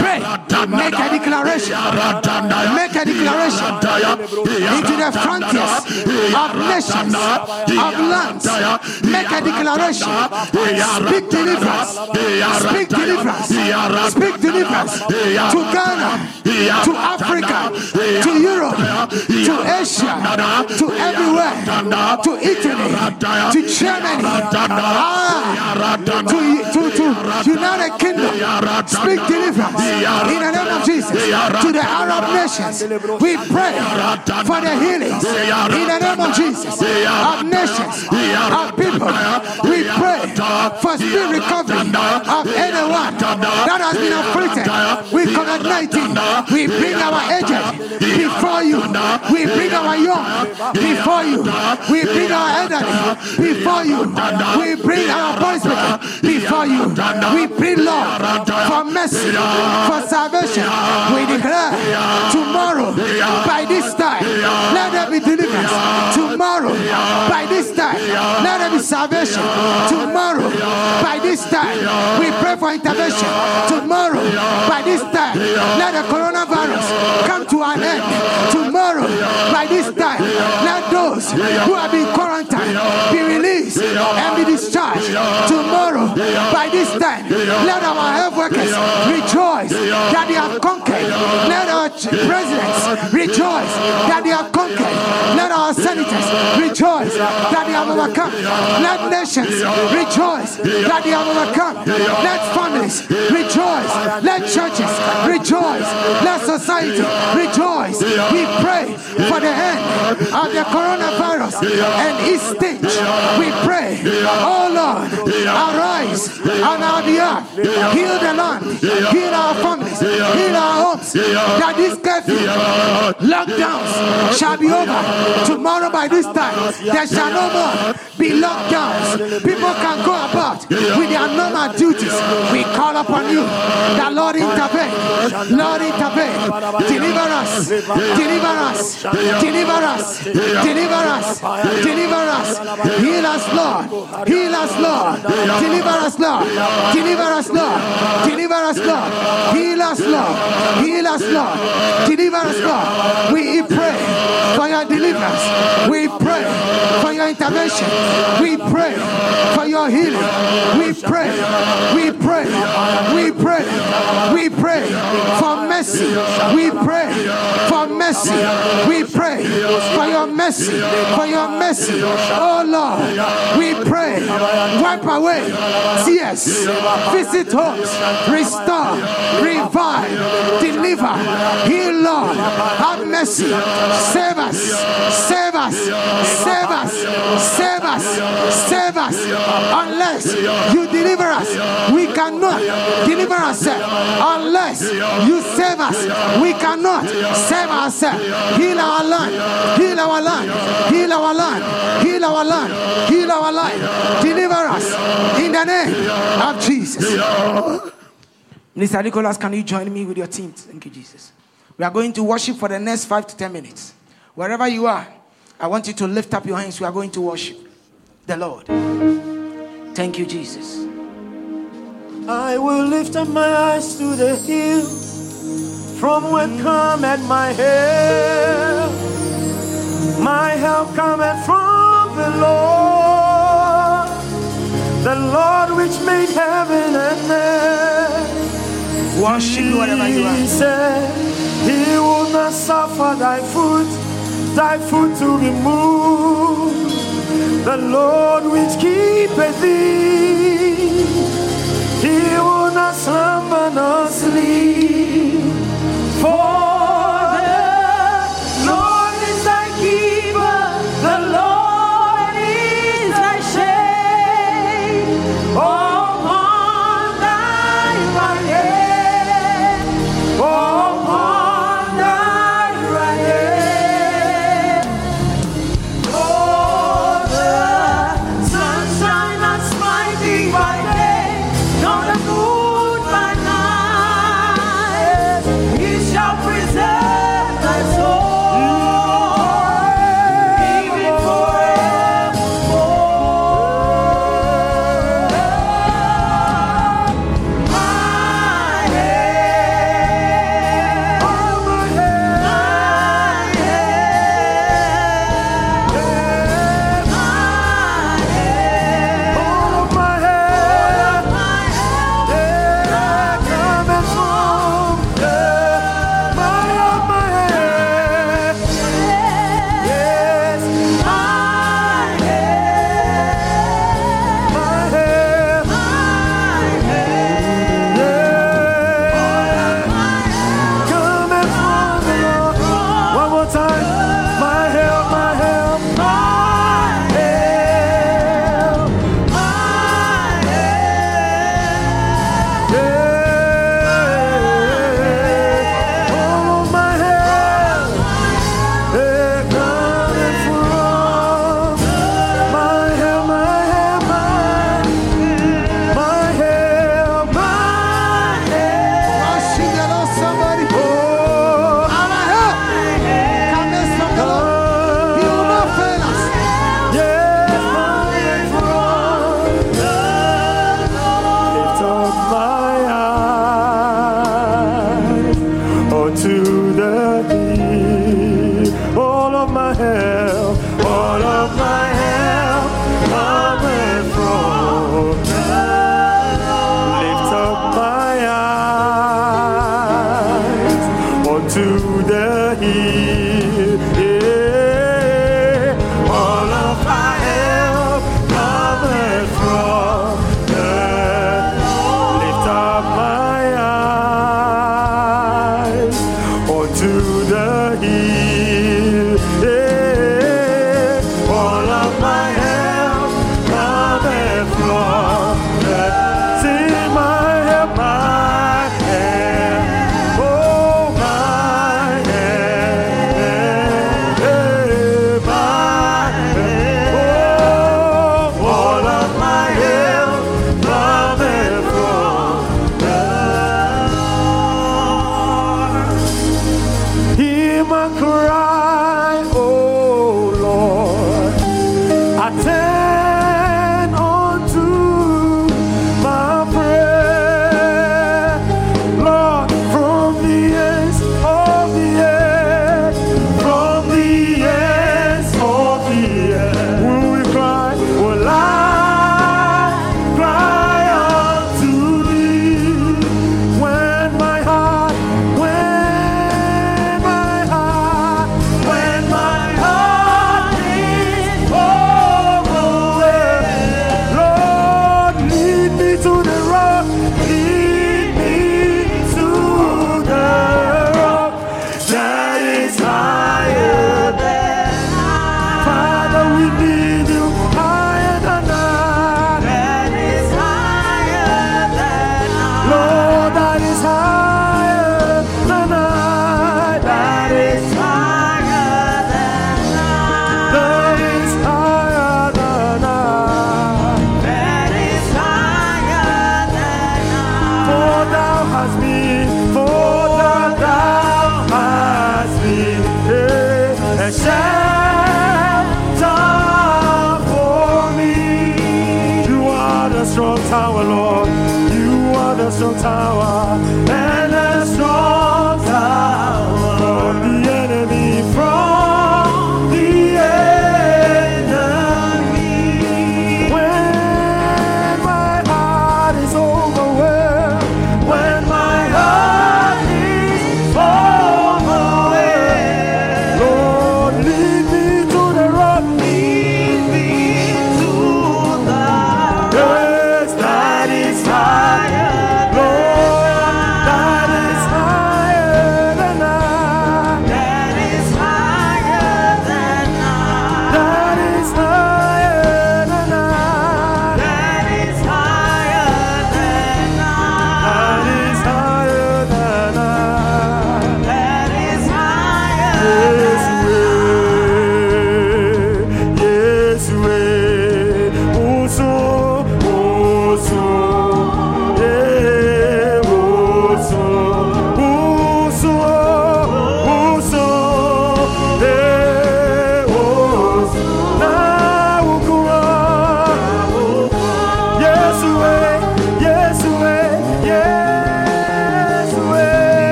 [0.00, 0.20] Pray.
[0.68, 1.78] Make a declaration.
[2.74, 3.72] Make a declaration
[4.76, 5.84] into the frontiers
[6.34, 8.46] of nations, of lands.
[9.02, 10.12] Make a declaration.
[11.06, 11.90] Speak deliverance.
[12.68, 13.48] Speak deliverance.
[14.10, 16.10] Speak deliverance to Ghana,
[16.84, 17.60] to Africa,
[18.22, 20.14] to Europe, to Asia,
[20.78, 21.54] to everywhere,
[22.24, 22.90] to Italy,
[23.52, 24.24] to Germany,
[24.92, 26.42] ah, to,
[26.72, 28.34] to, to United Kingdom.
[28.86, 32.82] Speak deliverance in the name of Jesus to the Arab nations.
[33.20, 33.74] We pray
[34.44, 39.10] for the healings in the name of Jesus of nations, of people.
[39.68, 40.20] We pray
[40.80, 44.66] for speed recovery of anyone that has been afflicted
[45.12, 46.16] with COVID 19.
[46.52, 48.80] We bring our aged before you.
[49.32, 51.42] We bring our young before you.
[51.90, 52.90] We bring our elderly
[53.36, 54.00] before you.
[54.58, 55.62] We bring our boys
[56.20, 56.88] before you.
[57.34, 60.39] We pray, Lord, for mercy, for salvation.
[60.40, 61.70] We declare
[62.32, 62.92] tomorrow
[63.44, 64.22] by this time,
[64.72, 65.70] let there be deliverance.
[66.14, 66.72] Tomorrow
[67.28, 67.96] by this time,
[68.44, 69.42] let there be salvation.
[69.88, 70.48] Tomorrow
[71.02, 71.78] by this time,
[72.20, 73.28] we pray for intervention.
[73.68, 74.22] Tomorrow
[74.68, 75.36] by this time,
[75.78, 76.86] let the coronavirus
[77.26, 78.02] come to an end.
[78.50, 79.08] Tomorrow
[79.52, 80.22] by this time,
[80.64, 80.99] let those
[81.32, 82.78] who have been quarantined
[83.12, 85.06] be released and be discharged
[85.48, 86.06] tomorrow
[86.52, 87.28] by this time.
[87.30, 88.70] Let our health workers
[89.06, 91.08] rejoice that they have conquered.
[91.48, 93.72] Let our presidents rejoice
[94.10, 94.96] that they have conquered.
[95.36, 96.26] Let our senators
[96.58, 98.32] rejoice that they have overcome.
[98.82, 99.62] Let nations
[99.94, 100.56] rejoice
[100.88, 101.84] that they have overcome.
[101.86, 103.92] Let families rejoice.
[104.22, 104.92] Let churches
[105.26, 105.88] rejoice.
[106.24, 107.02] Let society
[107.36, 108.00] rejoice.
[108.32, 108.96] We pray
[109.28, 109.80] for the end
[110.34, 112.80] of the coronavirus and its stage.
[113.38, 115.10] We pray, oh Lord,
[115.46, 117.50] arise on our behalf.
[117.94, 121.12] Heal the land, heal our families, heal our homes.
[121.12, 122.40] That this curfew,
[123.26, 125.00] lockdowns shall be over.
[125.46, 129.18] Tomorrow by this time, there shall no more be lockdowns.
[129.44, 132.14] People can go about with their normal duties.
[132.52, 133.42] We call upon you,
[133.96, 134.92] the Lord intervene.
[135.56, 136.40] Lord intervene.
[136.88, 137.68] Deliver us.
[137.68, 139.02] Deliver us.
[139.02, 139.40] Deliver us.
[139.40, 140.24] Deliver us.
[140.24, 141.09] Deliver us.
[143.00, 144.28] Heal us, Lord.
[144.28, 145.22] Heal us, Lord.
[145.60, 146.44] Deliver us, Lord.
[146.94, 147.80] Deliver us, Lord.
[148.28, 149.10] Deliver us, Lord.
[149.56, 150.84] Heal us, Lord.
[150.84, 151.56] Heal us, Lord.
[152.08, 153.32] Deliver us, Lord.
[153.32, 153.96] We pray
[154.56, 155.44] for your deliverance.
[155.90, 156.44] We pray
[157.20, 157.88] your intervention.
[158.40, 158.94] We pray
[159.54, 160.28] for your healing.
[160.80, 161.30] We pray.
[161.94, 162.46] We pray.
[163.14, 163.64] We pray.
[164.34, 164.84] We pray
[165.38, 166.08] for mercy.
[166.54, 167.08] We pray
[167.68, 168.38] for mercy.
[168.88, 169.44] We pray
[169.94, 170.80] for your mercy.
[171.16, 172.00] For your mercy.
[172.02, 173.00] Oh Lord,
[173.58, 174.26] we pray.
[174.80, 175.44] Wipe away
[176.04, 176.44] tears.
[177.12, 177.90] Visit homes.
[178.28, 178.96] Restore.
[179.44, 180.60] Revive.
[180.60, 181.14] Deliver.
[181.68, 182.36] Heal, Lord.
[182.36, 183.48] Have mercy.
[184.12, 184.56] Save us.
[185.28, 185.76] Save us.
[186.44, 186.92] Save us.
[187.56, 188.04] Save us.
[188.68, 189.16] Save us.
[189.84, 190.24] Unless
[190.74, 191.48] you deliver us,
[191.92, 192.60] we cannot
[193.06, 193.84] deliver ourselves.
[194.20, 194.82] Unless
[195.28, 195.98] you save us,
[196.42, 198.24] we cannot save ourselves.
[198.56, 199.80] Heal our land.
[199.80, 200.94] Heal our land.
[200.94, 202.06] Heal our land.
[202.06, 203.12] Heal our land.
[203.12, 204.22] Heal our land.
[204.22, 204.86] Deliver us
[205.38, 206.10] in the name
[206.40, 207.04] of Jesus.
[208.76, 209.02] Mr.
[209.02, 210.52] Nicholas, can you join me with your team?
[210.52, 211.32] Thank you, Jesus.
[211.76, 213.94] We are going to worship for the next five to ten minutes.
[214.40, 215.06] Wherever you are,
[215.60, 216.80] I want you to lift up your hands.
[216.80, 217.58] We are going to worship
[218.26, 218.64] the Lord.
[219.94, 220.86] Thank you, Jesus.
[222.26, 228.92] I will lift up my eyes to the hills from where cometh my help.
[230.24, 234.08] My help cometh from the Lord,
[235.04, 239.22] the Lord which made heaven and earth.
[239.22, 240.46] Worship wherever you He are.
[240.46, 241.12] said,
[241.68, 244.09] He will not suffer thy foot,
[244.54, 246.94] thy foot to be moved.
[247.64, 251.04] The Lord which keepeth thee,
[252.04, 255.40] He will not slumber nor sleep.
[256.20, 256.69] For